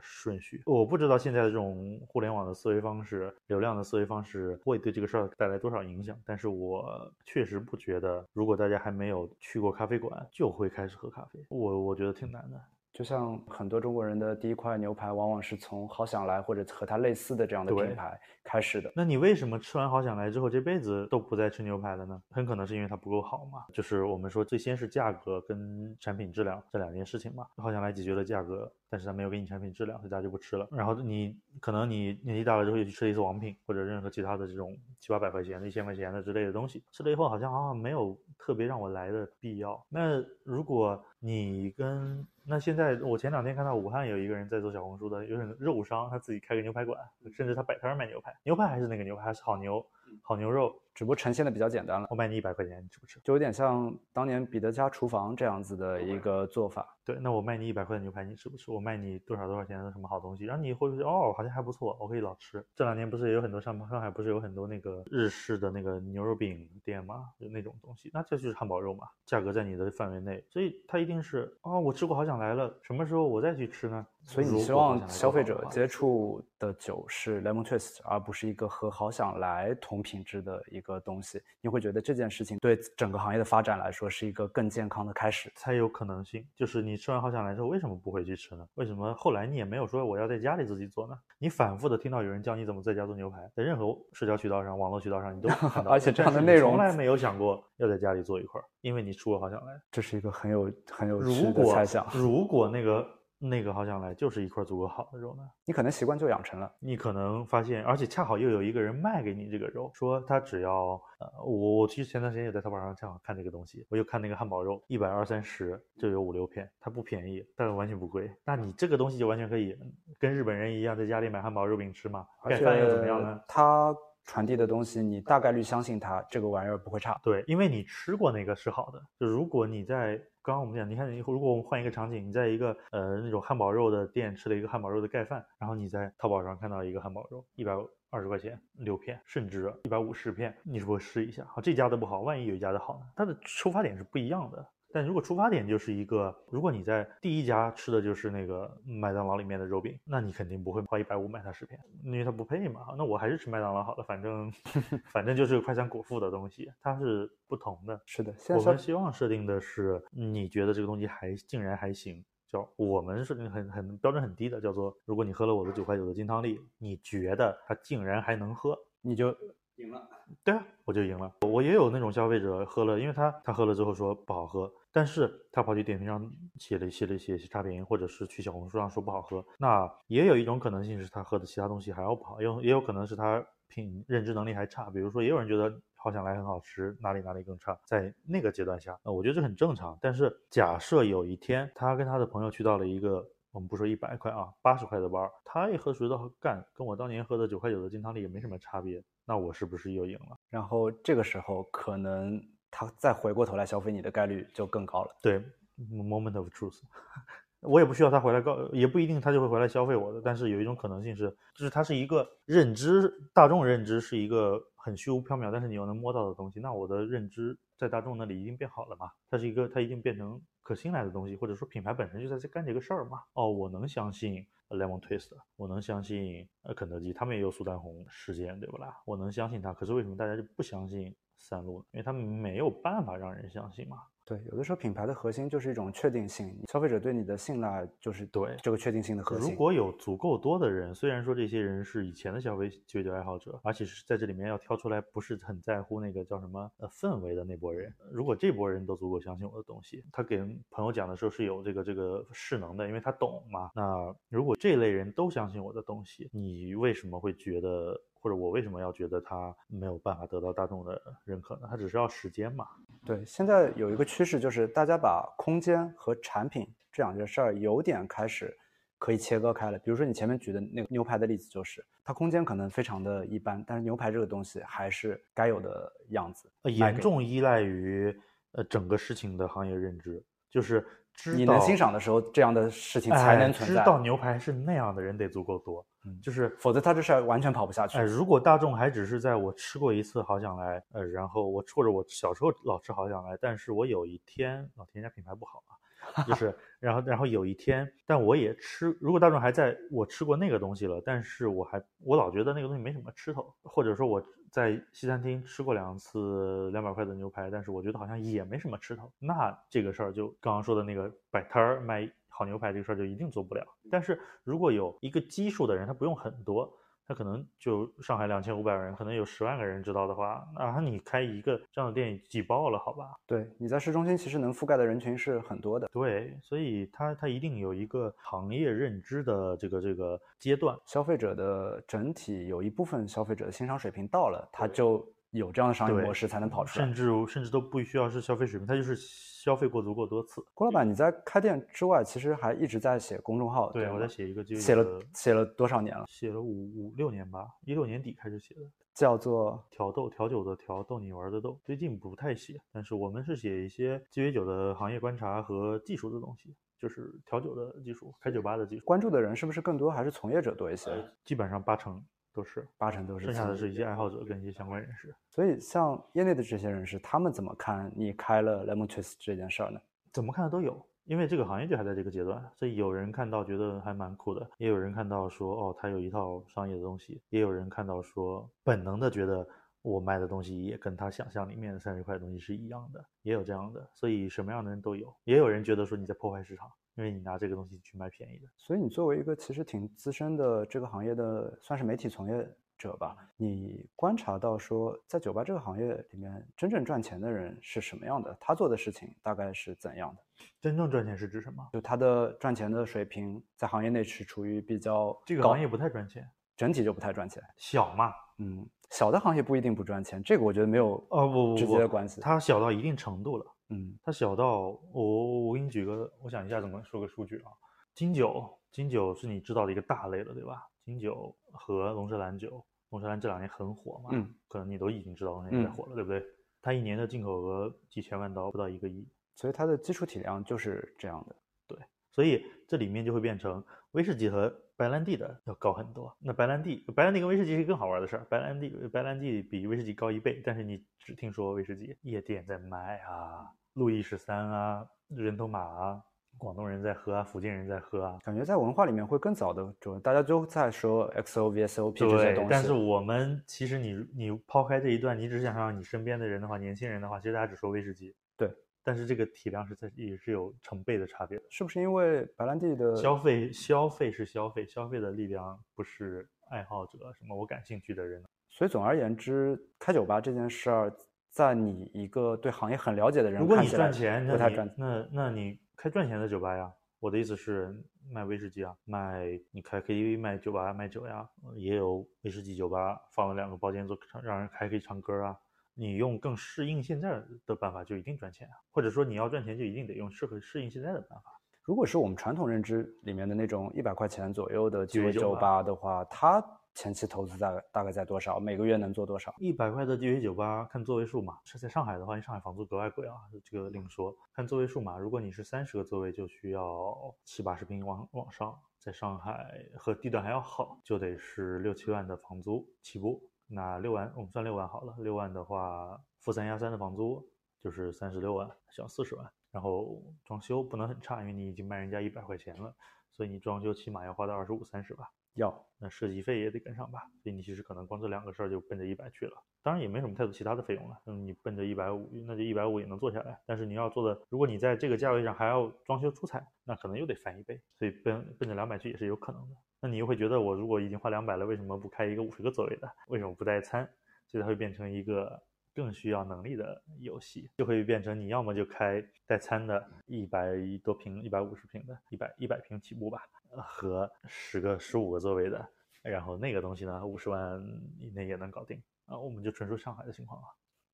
[0.00, 0.62] 顺序。
[0.66, 10.26] 我不知道现在的这种互联网的思维方式、流量的思维方式会对这个事儿带来多少影响，但是我确实不觉得，如果大家还没有去过咖啡馆。
[10.40, 12.58] 就会开始喝咖啡，我我觉得挺难的。
[12.94, 18.90] 就像很多中国人的第一块牛排，往往是从好想来或者和它类似的这样的品牌开始的。
[18.96, 22.22] 那你为什么吃完好想来之后，这辈子都不再吃牛排了呢？
[22.30, 23.66] 很可能是因为它不够好嘛。
[23.70, 27.46] 就是我们说，最先是价格跟产品质量这两件事情嘛。
[27.58, 30.68] 好想来解决了价格，但是他没有给你产品质量，所以大家就不吃了。
[30.72, 39.80] 然后你可能你年纪大了之后又去吃了一次王品或者任何其他的这种七八百块钱的、一千块钱的之类的东西，吃了以后好像好像没有特别让我来的必要。
[39.88, 46.98] 那如果你跟那现在，我前两天看到武汉有一个人在做小红书的，有点肉商，他自己开个牛排馆，
[47.32, 49.86] 甚至他摆摊卖牛排，牛排还是那个牛排，还是好牛。
[50.22, 52.06] 好牛肉，只不过呈现的比较简单了。
[52.10, 53.18] 我卖你一百块钱，你吃不吃？
[53.24, 56.94] 就有点像当年彼得家厨房这样子的一个做法。
[57.06, 58.70] 对，那我卖你一百块的牛排，你吃不吃？
[58.70, 60.44] 我卖你多少多少钱的什么好东西？
[60.44, 62.62] 然后你会不会哦，好像还不错，我可以老吃。
[62.76, 67.30] 这两年不是也有很多上上海不是有很多那个日式的那个牛肉饼店吗？
[67.38, 74.06] 就那种东西，那这就是汉堡肉嘛，价格在你的范围内，所以它一定是哦，我吃过好想来了，什么时候我再去吃呢？
[74.26, 81.42] 所以你希望消费者接触的酒是 lemon twist，而不是一个和好想来同品质的一个东西。
[81.60, 86.46] 你会觉得这件事情对整个行业的发展来说是一个更健康的开始，才有可能性。
[86.54, 88.64] 就是你吃完好想来之后，为什么不回去吃呢？
[88.74, 91.18] 为什么后来你也没有说我要在家里自己做呢？
[91.38, 95.90] 你反复的听到有人教你怎么在家做牛排，在任何社交渠道上、网络渠道上，你都看到。
[95.90, 102.06] 而且这样的内容从来 没有想过要在家里做一块，因为你出过好想来，这是一个很有很有趣的猜想。
[102.14, 103.04] 如果那个。
[103.42, 106.70] 那个好想来就是一块足够好的肉呢，你可能习惯就养成了。
[106.78, 118.30] 你可能发现，而且恰好又有一个人卖给你这个肉，说他只要呃，我我其实前段时间也在淘宝上恰好看这个东西，我就看那个汉堡肉，一百二三十就有五六片，它不便宜，但是完全不贵。
[118.44, 119.74] 那你这个东西就完全可以
[120.18, 123.40] 跟日本人一样，在家里买汉堡肉饼吃嘛，盖饭又怎么样呢？
[123.48, 127.20] 它传递的东西，你大概率相信它这个玩意儿不会差。
[127.22, 129.00] 对，因为你吃过那个是好的。
[129.18, 130.20] 就如果你在。
[130.42, 137.74] 刚刚我们讲，你看，如果我们换一个场景，你在一个呃那种汉堡肉的店吃了一个汉堡肉的盖饭，然后你在淘宝上看到一个汉堡肉，一百
[138.08, 141.44] 二十块钱六片，甚至一百五十片，你是不是试一下？
[141.44, 143.06] 好，这家的不好，万一有一家的好呢？
[143.14, 144.66] 它的出发点是不一样的。
[144.92, 152.80] 但如果出发点就是一个，如果你在第一家吃的就是那个麦当劳里面的肉饼，那你肯定不会花一百五买它十片，因为它不配嘛。
[152.98, 154.52] 那我还是吃麦当劳好了，反正
[155.12, 158.00] 反正就是快餐果腹的东西，它是不同的。
[158.06, 169.36] 是的，我们希望设定的是，你觉得这个东西还竟然还行，叫我们设定很很标准很低的，叫做如果你喝了我的九块九的金汤力，你觉得它竟然还能喝，你就。
[169.80, 170.08] 赢了。
[170.44, 171.32] 对啊，我就赢了。
[171.40, 179.44] 我也有那种消费者喝了，因为他他喝了之后说不好喝，但是他跑去点评上写了写了写差评，或者是去小红书上说不好喝。
[179.58, 184.88] 那也有一种可能性是他喝的其他东西还要不好，有也有可能是他品认知能力还差。
[184.90, 189.98] 比如说，也有人觉得好想来很好吃，哪里哪里更差，在那个阶段下，呃，我觉得这很正常。
[190.00, 193.26] 但是假设有一天他跟他的朋友去到了一个。
[193.52, 200.38] 我们不说一百块啊，八十块的包，他一喝觉得干，跟我当年喝的九块九的金汤力也没什么差别，那我是不是又赢了？
[200.48, 202.40] 然后这个时候可能
[202.70, 205.10] 他再回过头来消费你的概率就更高了。
[205.20, 205.42] 对
[205.90, 206.80] ，moment of truth，
[207.60, 219.10] 我也不需要他回来告，也不一定他就会回来消费我的，但是有一种可能性是，就是它是一个认知，大众认知是一个很虚无缥缈，但是你又能摸到的东西，那我的认知在大众那里已经变好了嘛？
[219.28, 220.40] 它是一个，它已经变成。
[220.62, 223.22] 可信赖的东西，或者说品牌本身就在这干这个事儿嘛？
[223.32, 229.00] 哦，我能相信 Lemon Twist，我能相信呃肯德基，他们也有苏丹红事件，对不啦？
[229.04, 231.84] 我能相信他，可是为什么大家就不相信三鹿呢？
[231.92, 234.02] 因为他们没有办法让人相信嘛。
[234.24, 239.50] 对，有的时候品牌的核心就是一种确定性，消费者对你的信赖就是对这个确定性的核心。
[239.50, 250.38] 如果有足够多的人，虽然说这些人是以前的消费酒酒爱好者，而且是在这里面要挑出来不是很在乎那个叫什么呃氛围的那波人，如果这波人都足够相信我的东西，他给
[250.70, 253.70] 朋友讲的时候是有这个这个势能的，因为他懂嘛。
[253.74, 258.00] 那如果这类人都相信我的东西，你为什么会觉得？
[258.22, 261.62] 或者我为什么要觉得他没有办法得到大众的认可呢？
[261.70, 262.66] 他只是要时间嘛。
[263.04, 268.56] 对，现在有一个趋势就是大家把空间和产品这两件事儿有点开始
[268.98, 269.78] 可以切割开了。
[269.78, 276.50] 比如说你前面举的那个牛排的例子，就是它空间可能非常的一般，但是牛排这个东西还是该有的样子。
[276.64, 278.14] 严重依赖于
[278.52, 280.86] 呃整个事情的行业认知，就是
[281.34, 283.82] 你能欣赏的时候，这样的事情才能存在。
[283.82, 285.84] 知道牛排是那样的人得足够多。
[286.06, 287.98] 嗯，就是否则他这事儿完全跑不下去。
[287.98, 312.10] 哎，如果大众还只是在我吃过一次好想来，呃，然后我或者我小时候老吃好想来，但是我有一天老天家品牌不好啊，就 是然后然后有一天，但我也吃，如果大众还在我吃过那个东西了，但是我还我老觉得那个东西没什么吃头，或者说我在西餐厅吃过两次两百块的牛排，但是我觉得好像也没什么吃头，那这个事儿就刚刚说的那个摆摊儿卖。
[312.30, 316.72] 烤牛排这个事儿就一定做不了，但是如果有一个基数的人，他不用很多，
[317.06, 323.16] 他可能就上海两千五百万人，可能有十万个人知道的话，那你开一个这样的店挤爆了，好吧？
[323.26, 325.88] 对，你在市中心其实能覆盖的人群是很多的。
[325.92, 335.06] 对，所以它它一定有一个行业认知的这个这个阶段，消费者的整体有一部分消费者的欣赏水平到了，他就。
[335.30, 340.44] 有这样的商业模式才能跑出来，甚至甚至都不需要是消费水平，他就是消费过足够多次。
[340.54, 343.70] 郭老板，你在开店之外，其实还一直在写公众号。
[343.70, 346.04] 对，我在写一个，写了写了多少年了？
[346.08, 348.60] 写了五五六年吧，一六年底开始写的，
[348.92, 351.58] 叫做调豆调酒的调逗你玩的逗。
[351.64, 358.84] 最近不太写，但是我们是写一些鸡尾酒的行业观察和技术的东西，就是调酒的技术，开酒吧的技术。
[358.84, 360.90] 关注的人是不是更多，还是从业者多一些？
[361.24, 362.04] 基本上八成。
[362.32, 365.14] 都是八成都是，剩下的是一些爱好者跟一些相关人士。
[365.28, 369.80] 所以像业内的这些人士，他们怎么看你开了 Lemon Twist 这件事儿呢？
[370.12, 379.46] 怎么看的都有，因为这个行业就还在这个阶段，所以有人看到觉得还蛮酷的，也有人看到说哦，他有一套商业的东西，也有人看到说本能的觉得
[379.82, 385.14] 我卖的东西也跟他想象里面的三十块的东西是一样的，也有这样的，所以什么样的人都有。
[385.24, 386.70] 也有人觉得说你在破坏市场。
[387.00, 392.46] 因为你拿这个东西去卖便宜的，所以你作为一个其实挺资深的这个行业的，算是媒体从业
[392.76, 398.36] 者吧，你观察到说，在酒吧这个行业里面，真正赚钱的人是什么样的？
[398.38, 400.20] 他做的事情大概是怎样的？
[400.60, 401.66] 真正赚钱是指什么？
[401.72, 407.42] 就他的赚钱的水平在行业内是处于比较这个行业不太赚钱，整体就不太赚钱。
[407.56, 413.46] 小嘛，嗯，小的行业不一定不赚钱，这个我觉得没有呃不不直接的关系，它小到一定程度了。
[413.70, 417.50] 嗯，它小到我我给你举个，我想一下怎么说个数据啊。
[417.94, 420.62] 金酒，金酒是你知道的一个大类了，对吧？
[420.84, 426.24] 金酒和龙舌兰酒，龙舌兰这两年很火嘛，嗯，可能你都已经知道龙舌兰火了，对不对？
[426.62, 431.36] 它一年的进口额几千万刀，不到一个亿，所以它的基础体量就是这样的。
[431.66, 431.78] 对，
[432.10, 436.14] 所以这里面就会变成威士忌和白兰地的要高很多。
[436.20, 438.26] 那白兰地，白兰地跟威士忌是更好玩的事儿。
[438.30, 443.50] 白兰地，白兰地比威士忌高一倍，但是你只听说威士忌夜店在卖啊。
[443.80, 446.02] 路易十三啊，人头马啊，
[446.36, 452.50] 广东人在喝啊，福建人在喝啊，感觉在文化里面会更早的，就大家都在说 XO VSOP 这些东西。
[452.50, 458.14] 但是我们其实你你抛开这一段，你只想让你身边的人的话，年轻人的话，其实大家只说威士忌。
[458.36, 458.52] 对，
[458.84, 461.44] 但是这个体量是在也是有成倍的差别的。
[461.48, 468.22] 是不是因为白兰地的消费消费是消费，消费的力量不是爱好者，什么我感兴趣的人。
[468.50, 470.92] 所以总而言之，开酒吧这件事儿，
[471.30, 476.70] 在你一个对行业很了解的人，如果你赚钱，不太赚，那那你开赚钱的酒吧呀？
[476.98, 477.74] 我的意思是
[478.12, 481.26] 卖威士忌啊，卖你开 KTV 卖酒吧卖酒呀，
[481.56, 485.36] 也有威士忌酒吧放了两个包间做唱，让人还可以唱歌啊。
[485.74, 491.40] 你用更适应现在的办法就一定赚钱啊，或者说你要赚钱就一定得用适合适应现在的办法。
[491.62, 496.44] 如果是我们传统认知里面的那种一百块钱左右的鸡尾酒吧的话，它
[496.74, 498.38] 前期投资大概大概在多少？
[498.38, 499.34] 每个月能做多少？
[499.38, 504.16] 一百块的鸡尾酒吧看座位数嘛，是在上海的话，因为上海房租格外贵啊，这个另说。
[504.32, 513.22] 看座位数嘛，如果你是三十个座位，就需要七八十平往往上，在上海和地段还要好，就得是六七万的房租起步。
[513.46, 517.28] 那六万我们算六万好了，六万的话，付三押三的房租
[517.60, 519.30] 就是三十六万，小四十万。
[519.50, 522.74] 然后装修不能很差，因为你已经卖人家一百块钱了，
[523.12, 525.10] 所以你装修起码要花到二十五三十吧。
[525.34, 529.32] 要，那设计费也得跟上吧，所以你其实可能光这两个事儿就奔着一百去了，
[529.62, 533.40] 当然也没什么太多其他的费用了，嗯，你奔着一百五，那就一百五也能做下来。
[533.46, 539.56] 但是你要做的，如果你在这个价位上还要装修出彩，那可能又得翻一倍，所以奔奔着两百去也是有可能的。
[539.80, 542.90] 那你又会觉得，我如果已经花两百了，为什么不开一个五十个座位的？
[543.06, 543.88] 为什么不带餐？
[544.26, 545.40] 所以它会变成一个
[545.74, 550.52] 更需要能力的游戏，就会变成你要么就开带餐的，一百
[550.82, 553.22] 多平、一百五十平的，一百一百平起步吧。
[553.64, 555.68] 和十个、十五个座位的，
[556.02, 557.60] 然后那个东西呢，五十万
[557.98, 559.18] 以内也能搞定啊。
[559.18, 560.46] 我们就纯属上海的情况啊。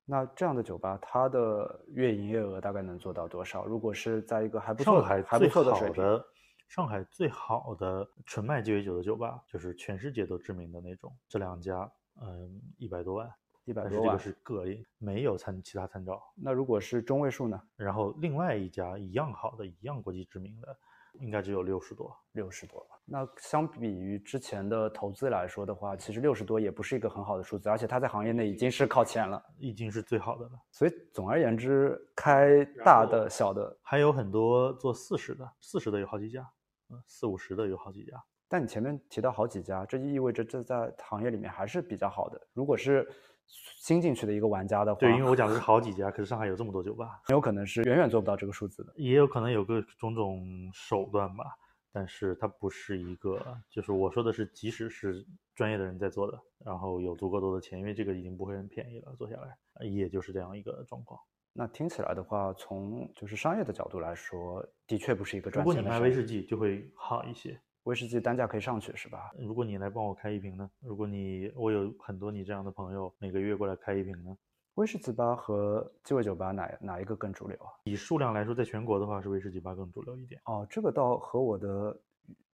[0.07, 3.66] 那这样的酒吧，它的月营业额大概能做到多少？
[3.66, 6.03] 如果是在一个还不错、还不错的水平，
[6.68, 13.31] 上海最好的纯卖鸡尾酒的酒吧，就是全世界都知名的那种，这两家，嗯，一百多万，
[13.67, 16.23] 一百多万，这个是个例，没有参其他参照。
[16.35, 17.61] 那如果是中位数呢？
[17.77, 20.75] 然后另外一家一样好的、一样国际知名的。
[21.19, 22.87] 应该只有六十多，六十多。
[23.07, 30.53] 那相比于之前的投资来说的话，其实六十多也不是一个很好的数字，而且它在行业内已经是靠前了，已经是最好的了。
[30.71, 36.47] 所以总而言之，开大的、小的，还有很多做四十的，四十的有好几家，
[36.91, 38.23] 嗯，四五十的有好几家。
[38.47, 42.39] 但你前面提到好几家，这就意味着这在行业里面还是比较好的。
[42.53, 43.09] 如果是
[43.78, 51.44] 新进去的一个玩家的话，对，因为我讲的是好几家，可是上海有这么多酒吧，很有可能是远远做不到这个数字的，也有可能有个种种手段吧，
[51.92, 53.40] 但是它不是一个，
[53.70, 55.24] 就是我说的是，即使是
[55.55, 61.20] 专业的人在做的，然后有足够多的钱，因为这个已经不会很便宜了，做下来，也就是这样一个状况。
[61.53, 65.80] 那听起来的话，从就是商业的角度来说，的确不是一个赚钱的。
[65.80, 67.59] 如果你卖威士忌，就会好一些。
[67.87, 69.30] 威士忌单价可以上去是吧？
[69.39, 70.68] 如果你来帮我开一瓶呢？
[70.80, 74.37] 如果你我有很多你这样的朋友，每个月过来开一瓶呢？
[74.74, 77.70] 威士忌吧和鸡尾酒吧哪哪一个更主流啊？
[77.84, 80.41] 以数量来说，在全国的话是威士忌吧更主流一点。
[80.47, 81.97] 哦，这个倒和我的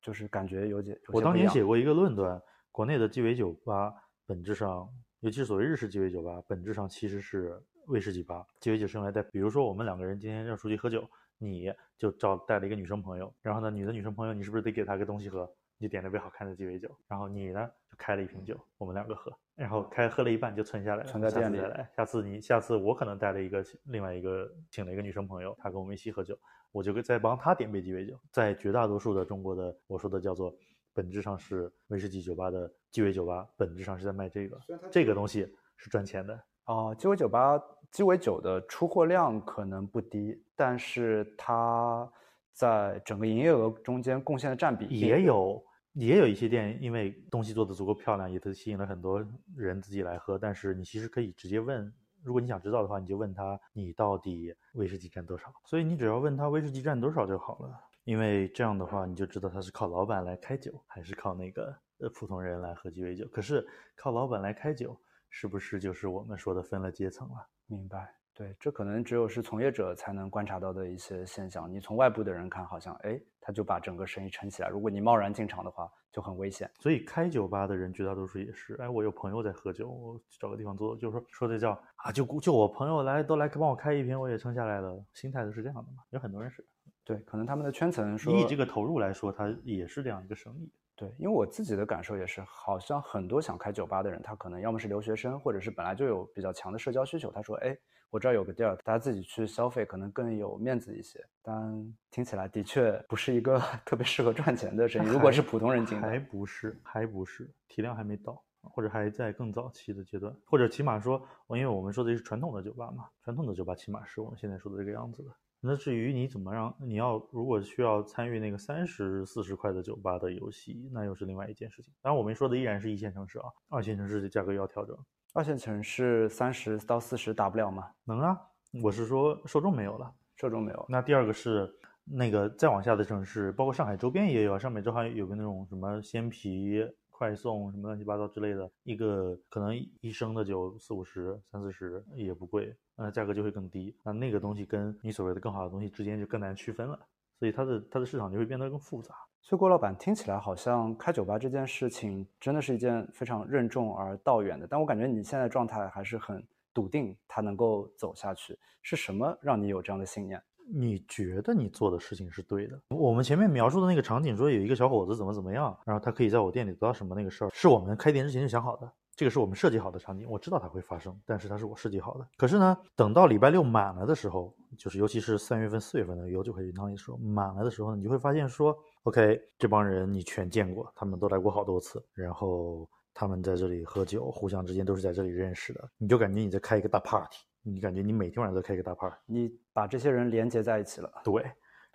[0.02, 1.00] 就是感觉有点。
[1.08, 3.90] 我当年写过一个论断，国内的鸡尾酒吧
[4.26, 4.86] 本质上，
[5.20, 8.46] 尤其是所谓日式鸡尾酒吧，本质上其实是威士忌吧。
[8.60, 11.08] 鸡尾酒是用来带，比如说我们两个人今天要出去喝酒。
[11.42, 15.50] 你就找带了一个女生朋友，然后呢，你的女生朋友，你是不是得给她个东西喝？
[15.78, 21.58] 你就点了杯好看的鸡尾酒，然后你呢就开了一瓶酒，我们两个喝，然后开喝了一半就存下来，存在店里。
[21.96, 26.38] 下次你下次我可能带了一个另外一个请了一个女生朋友，她跟我们一起喝酒，
[26.70, 28.16] 我就再帮她点杯鸡尾酒。
[28.30, 30.54] 在绝大多数的中国的我说的叫做
[30.94, 36.40] 本质上是威士忌酒吧的鸡尾酒吧，本质上是在卖这个，这个东西是赚钱的。
[36.66, 37.60] 哦，鸡尾酒吧
[37.92, 42.10] 鸡尾酒的出货量可能不低，但是它
[42.50, 45.62] 在整个营业额中间贡献的占比也有，
[45.92, 49.22] 也有一些店因为东西做的足够漂亮，也都吸引了很多
[49.54, 50.38] 人自己来喝。
[50.38, 55.52] 但是你其实可以直接问，如果你想知道的话，你就问他你到底威士忌占多少。
[55.66, 61.66] 所以你只要问他威士忌占多少就好了，因为这样的话你就知道他是靠老板来开酒，还是靠那个
[61.98, 63.28] 呃普通人来喝鸡尾酒。
[63.28, 64.98] 可是靠老板来开酒。
[65.34, 67.48] 是不是就是我们说的分了阶层了？
[67.66, 71.70] 明白，对，这可能只有是从业者才能观察到的一些现象。
[71.70, 74.68] 你从外部的人看，好像哎，他就把整个生意撑起来。
[74.68, 76.70] 如果你贸然进场的话，就很危险。
[76.78, 85.02] 所以开酒吧的人绝大多数也是，哎，我有朋友在喝酒，我找个地方坐，就是说说的叫啊，就就我朋友来都来帮我开一瓶，我也撑下来了。
[85.14, 86.66] 心态都是这样的嘛，有很多人是，
[87.04, 90.70] 对，可能他们的圈层说，以这个投入来说，他也是这样一个生意。
[90.94, 97.32] 对，因为我自己的感受也是，好像很多想开酒吧的人，他可能要么是留学生，或者是本来就有比较强的社交需求。
[97.32, 97.76] 他说：“哎，
[98.10, 105.08] 我这儿有个地儿，大家自己去消费，可能更有面子一些。”但听起来的确不是一个 特别适合赚钱的生意。
[105.08, 115.30] 如果是普通人进，还不是，还不是体量还没到，或者还在更早期的阶段，或者起码说，因为我们说的是传统的酒吧嘛，传统的酒吧起码是我们现在说的这个样子的。
[115.64, 121.94] 那至于你怎么让你要如果需要参与那个三十四十块的酒吧的游戏，那又是另外一件事情。
[122.02, 124.98] 当然，我们说的依然是一线城市啊，二线城市的价格要调整。
[125.32, 127.88] 二线城市三十到四十打不了吗？
[128.04, 128.36] 能啊，
[128.82, 130.84] 我是说受众没有了，受众没有。
[130.88, 131.72] 那第二个是
[132.04, 136.84] 那个再往下的城市，包括上海周边也有啊，上海正好有个那种什么鲜皮。
[137.12, 143.94] 快送什么乱七八糟之类的，一个可能一升的酒四五十、三四十也不贵，那价格就会更低。
[144.02, 146.98] 那那个东西跟你所谓的更好的东西之间就更难区分了，
[147.38, 149.14] 所以它的它的市场就会变得更复杂。
[149.40, 156.42] 所以郭老板听起来好像开酒吧这件事情真的是一件非常任重而道远的，但我感觉你现在状态还是很
[156.72, 158.58] 笃定，它能够走下去。
[158.82, 160.42] 是什么让你有这样的信念？
[160.70, 162.78] 你觉得你做的事情是对的？
[162.90, 168.90] 我们前面描述的那个场景，说有一个小伙子怎么怎么样，然后他可以在我店里得到什么那个事儿，是我们开店之前就想好的。
[169.14, 172.26] 这个是我们设计好的场景，我知道它会发生，但是它是我设计好的。
[172.38, 187.36] 可是呢，等到礼拜六满了的时候，就是尤其是三月份、四月份的有酒会云汤里时候满了的时候，你就会发现说，OK，这帮人你全见过，他们都来过好多次，然后他们在这里喝酒，互相之间都是在这里认识的，你就感觉你在开一个大 party。
[187.62, 191.10] 你感觉你每天晚上都开一个大 party，你把这些人连接在一起了。
[191.24, 191.44] 对，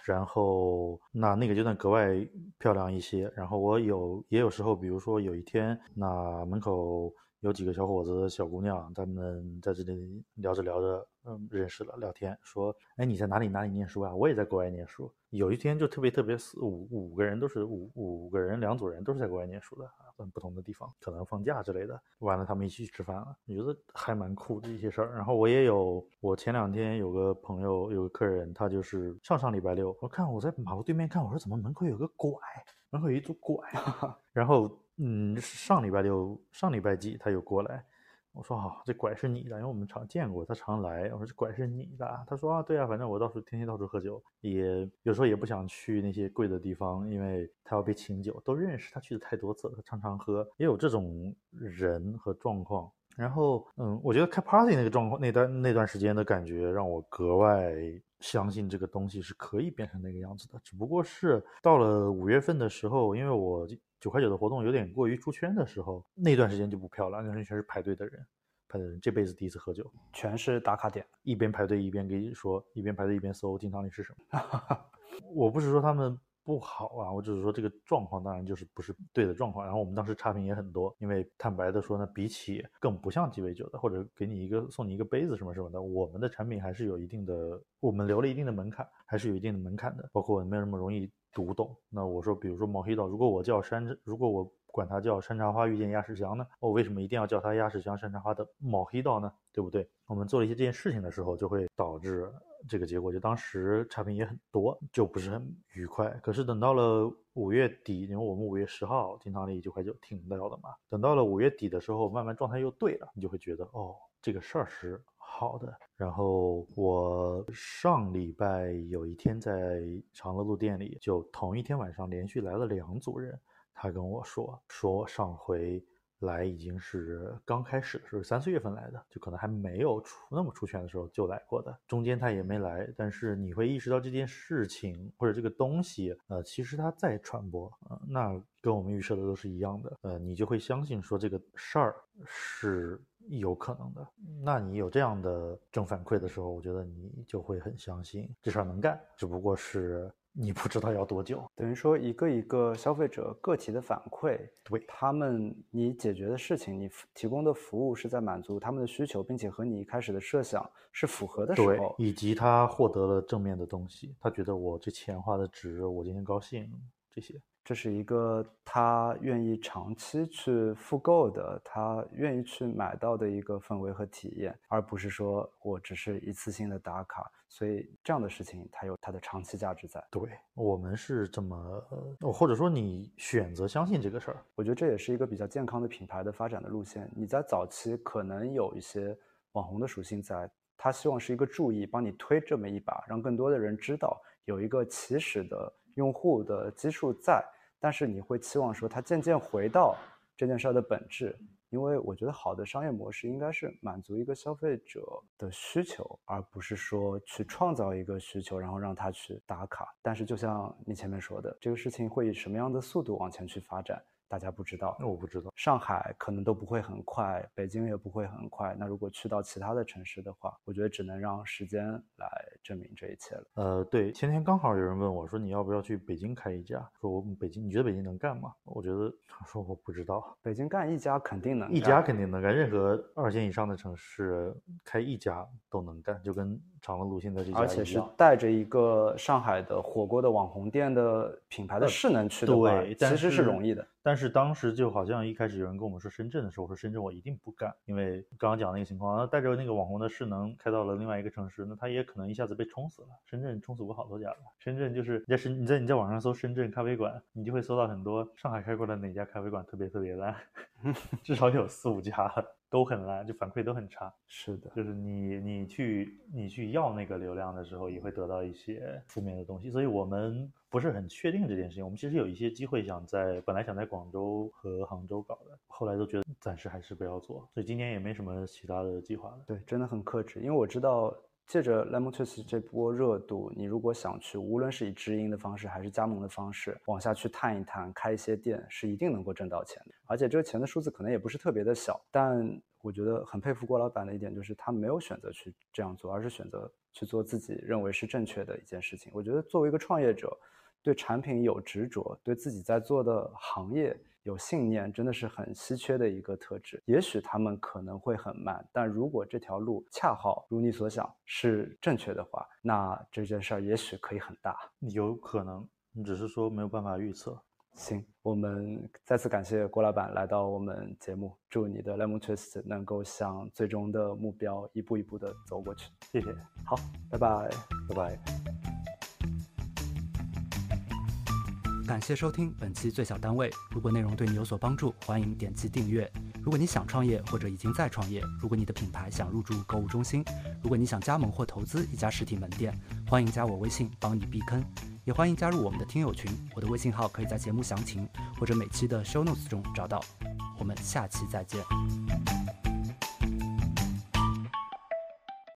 [0.06, 3.32] 然后那那个阶段格外漂亮一些。
[3.36, 11.08] 然后我有也有时候，比如说有一天，那门口有几个小伙子、小姑娘，他们在这里聊着聊着。
[11.30, 14.16] 嗯，认识了，聊天说，哎，你在哪里哪里念书啊？
[14.16, 15.14] 我也在国外念书。
[15.32, 19.86] 有一天就特别特别四五五个人都是五五个人两组人都是在国外念书的
[20.18, 22.00] 啊，在不同的地方，可能放假之类的。
[22.20, 25.14] 完了，他们一起去吃饭了，我觉得还蛮酷的一些事儿。
[25.16, 32.32] 然后我也有，我前两天有个朋友有个客人，他就是上上礼拜六，我看我在马路对面看，我说怎么门口有个拐，
[32.90, 33.58] 门口有一组拐。
[34.34, 37.86] 然后嗯，上礼拜六上礼拜几他又过来。
[38.38, 41.10] 我说好，这拐是你的，因为我们常见过，他常来。
[41.12, 52.88] 我说这拐是你的，他说啊，对啊，反正我到处天天到处喝酒，也有时候也不想去那些贵的地方，因为他要被请酒，都认识，他去的太多次了，他常常喝，也有这种人和状况。
[53.16, 57.74] 然后，嗯，我觉得开 party 那个状况，那段那段时间的感觉，让我格外
[58.20, 60.62] 相信这个东西是可以变成那个样子的。
[60.64, 63.68] 只不过是到了五月份的时候，因为我。
[64.00, 68.26] 九块九的活动有点过于出圈的时候，那段时间就不漂亮，那全是排队的人，
[68.68, 74.80] 排队人这辈子第一次喝酒，全是打卡点，一边排队一边给你说，一边排队一边搜金汤力是什么。
[75.34, 76.18] 我不是说他们。
[76.48, 77.12] 不好啊！
[77.12, 79.66] 我只是说这个状况当然就是不是对的状况。
[79.66, 90.10] 然后我们当时差评也很多，因为坦白的说呢，比起更不像鸡尾酒的，或者给你一个送你一个杯子什么什么的，我们的产品还是有一定的，我们留了一定的门槛，还是有一定的门槛的。
[90.14, 91.78] 包括没有那么容易读懂。
[91.88, 99.32] 那我说，比如说毛黑岛，如果我叫山，如果我管它叫山茶花遇见鸭屎香呢，我为什么一定要叫它鸭屎香山茶花的毛黑道呢？
[99.54, 99.88] 对不对？
[100.08, 102.34] 我们做了一些这件事情的时候，就会导致。
[102.68, 106.10] 这个结果就当时差评也很多，就不是很愉快。
[106.24, 115.78] 可是等到了五月底，因为我们五月十号金汤力九块九停掉了嘛，等到了五月底的时候，慢慢状态又对了，你就会觉得哦，这个事儿是好的。
[115.96, 123.38] 然后我上礼拜有一天在长乐路店里，就同一天晚上连续来了两组人，
[123.74, 125.84] 他跟我说说上回。
[126.22, 131.80] 来已经是刚开始的时候，三四月份来的，就可能还没有出那么出圈的时候就来过的。
[131.88, 143.00] 中间他也没来，但是你会意识到这件事情或者这个东西，呃，其实它在传播，呃，那跟我们预设的都是一样的，呃，你就会相信说这个事儿是
[143.30, 144.08] 有可能的。
[144.44, 150.12] 那你有这样的正反馈的时候，我觉得你就会很相信这事儿能干，只不过是。
[150.40, 166.72] 你不知道要多久，等于说一个一个消费者个体的反馈，对他们你解决的事情，你提供的服务是在满足他们的需求，并且和你一开始的设想是符合的时候，以及他获得了正面的东西，他觉得我这钱花的值，我今天高兴，
[167.12, 167.42] 这些。
[167.68, 177.30] 这是一个他愿意长期去复购的，他愿意去买到的一个氛围和体验，而不是说我只是一次性的打卡。
[177.50, 180.02] 所以这样的事情，它有它的长期价值在。
[180.10, 180.22] 对
[180.54, 181.84] 我们是这么，
[182.34, 187.12] 或者说你选择相信这个事儿，我觉得这也是一个比较健康的品牌的发展的路线。
[187.14, 189.14] 你在早期可能有一些
[189.52, 197.44] 网红的属性在，他希望是一个注意，帮你推这么一把，让更多的人知道有一个起始的用户的基数在。
[197.80, 199.96] 但是你会期望说，它渐渐回到
[200.36, 201.38] 这件事儿的本质，
[201.70, 205.02] 因为我觉得好的商业模式应该是满足一个消费者
[205.38, 209.88] 的需求，而不是说去创造一个需求，然后让他去打卡。
[210.02, 214.98] 但是就像你前面说的，这个事情会以什么样的速度往前去发展，大家不知道。
[215.00, 215.52] 那我不知道。
[215.56, 218.76] 上海可能都不会很快，北京也不会很快。
[218.78, 222.28] 那如果去到其他的城市的话，我觉得只能让时间来
[222.64, 223.44] 证明这一切了。
[223.56, 226.88] 呃，对，前天刚好有人问我说，你要不要去北京开一家？
[227.00, 228.54] 说我北京，你觉得北京能干吗？
[228.66, 230.38] 我觉得他说我不知道。
[230.42, 232.56] 北京干一家肯定能，一家肯定能干。
[232.56, 243.86] 任何二线以上的城市开一家都能干，就跟长乐路现在这家而且是带着一个上海的火锅的网红店的品牌的势能去的话，其实是容易的。
[244.08, 253.10] 但是当时就好像一开始有人跟我们说深圳的时候，我说深圳我一定不干，因为刚刚讲那个情况，带着那个网红的势能开到了另外一个城市，那他也可能一下子被冲死了。
[253.26, 254.38] 深圳冲死过好多家了。
[254.60, 260.34] 深圳就是你在深你在你在网上搜深圳咖啡馆，你就会搜到很多上海开过的哪家咖啡馆特别特别烂，
[261.22, 262.56] 至少有四五家了。
[262.70, 264.14] 都很烂，就反馈都很差。
[264.28, 269.70] 是的，就是你你去你去要那个流量的时候，也会得到一些负面的东西。
[269.72, 271.84] 所以我们不是很确定这件事情。
[271.84, 277.48] 我们其实有一些机会想在本来想在广州和杭州搞的，后来都觉得暂时还是不要做。
[277.54, 279.40] 所以今年也没什么其他的计划了。
[279.48, 281.14] 对，真的很克制，因为我知道。
[281.48, 289.94] 借着 Lemon Twist 这波热度，你如果想去，无论是以直营的方式还是加盟的方式往下去探一探，开一些店，是一定能够挣到钱的。
[290.08, 292.00] 而且这个钱的数字可能也不是特别的小。
[292.12, 299.10] 但我觉得很佩服郭老板的一点就是，他没有选择去这样做，而是选择去做自己认为是正确的一件事情。
[299.16, 300.38] 我觉得作为一个创业者，
[300.84, 303.98] 对产品有执着，对自己在做的行业。
[304.28, 306.84] 有信念真的是很稀缺的一个特质。
[306.86, 314.54] 也许他们可能会很慢，但如果这条路恰好如你所想是正确的话，那这件事儿也许可以很大。
[314.82, 317.42] 有可能，你只是说没有办法预测。
[317.74, 325.90] 行，我们再次感谢郭老板来到我们节目，祝你的 Lemon Twist 能够向最终的目标一步一步的走过去。
[326.12, 326.36] 谢谢。
[326.66, 326.76] 好，
[327.10, 327.50] 拜拜，
[327.88, 328.97] 拜拜。
[331.88, 333.50] 感谢收听本期最小单位。
[333.72, 336.12] 如果内容对你有所帮助，欢迎点击订阅。
[336.44, 340.22] 如果你想创业或者已经在创业，如果你的品牌想入驻购物中心，
[340.62, 342.78] 如果你想加盟或投资一家实体门店，
[343.08, 344.62] 欢迎加我微信帮你避坑。
[345.06, 348.06] 也欢迎加入我们的听友群，我的微信号可以在节目详情
[348.38, 350.04] 或者每期的 show notes 中找到。
[350.60, 351.64] 我们下期再见。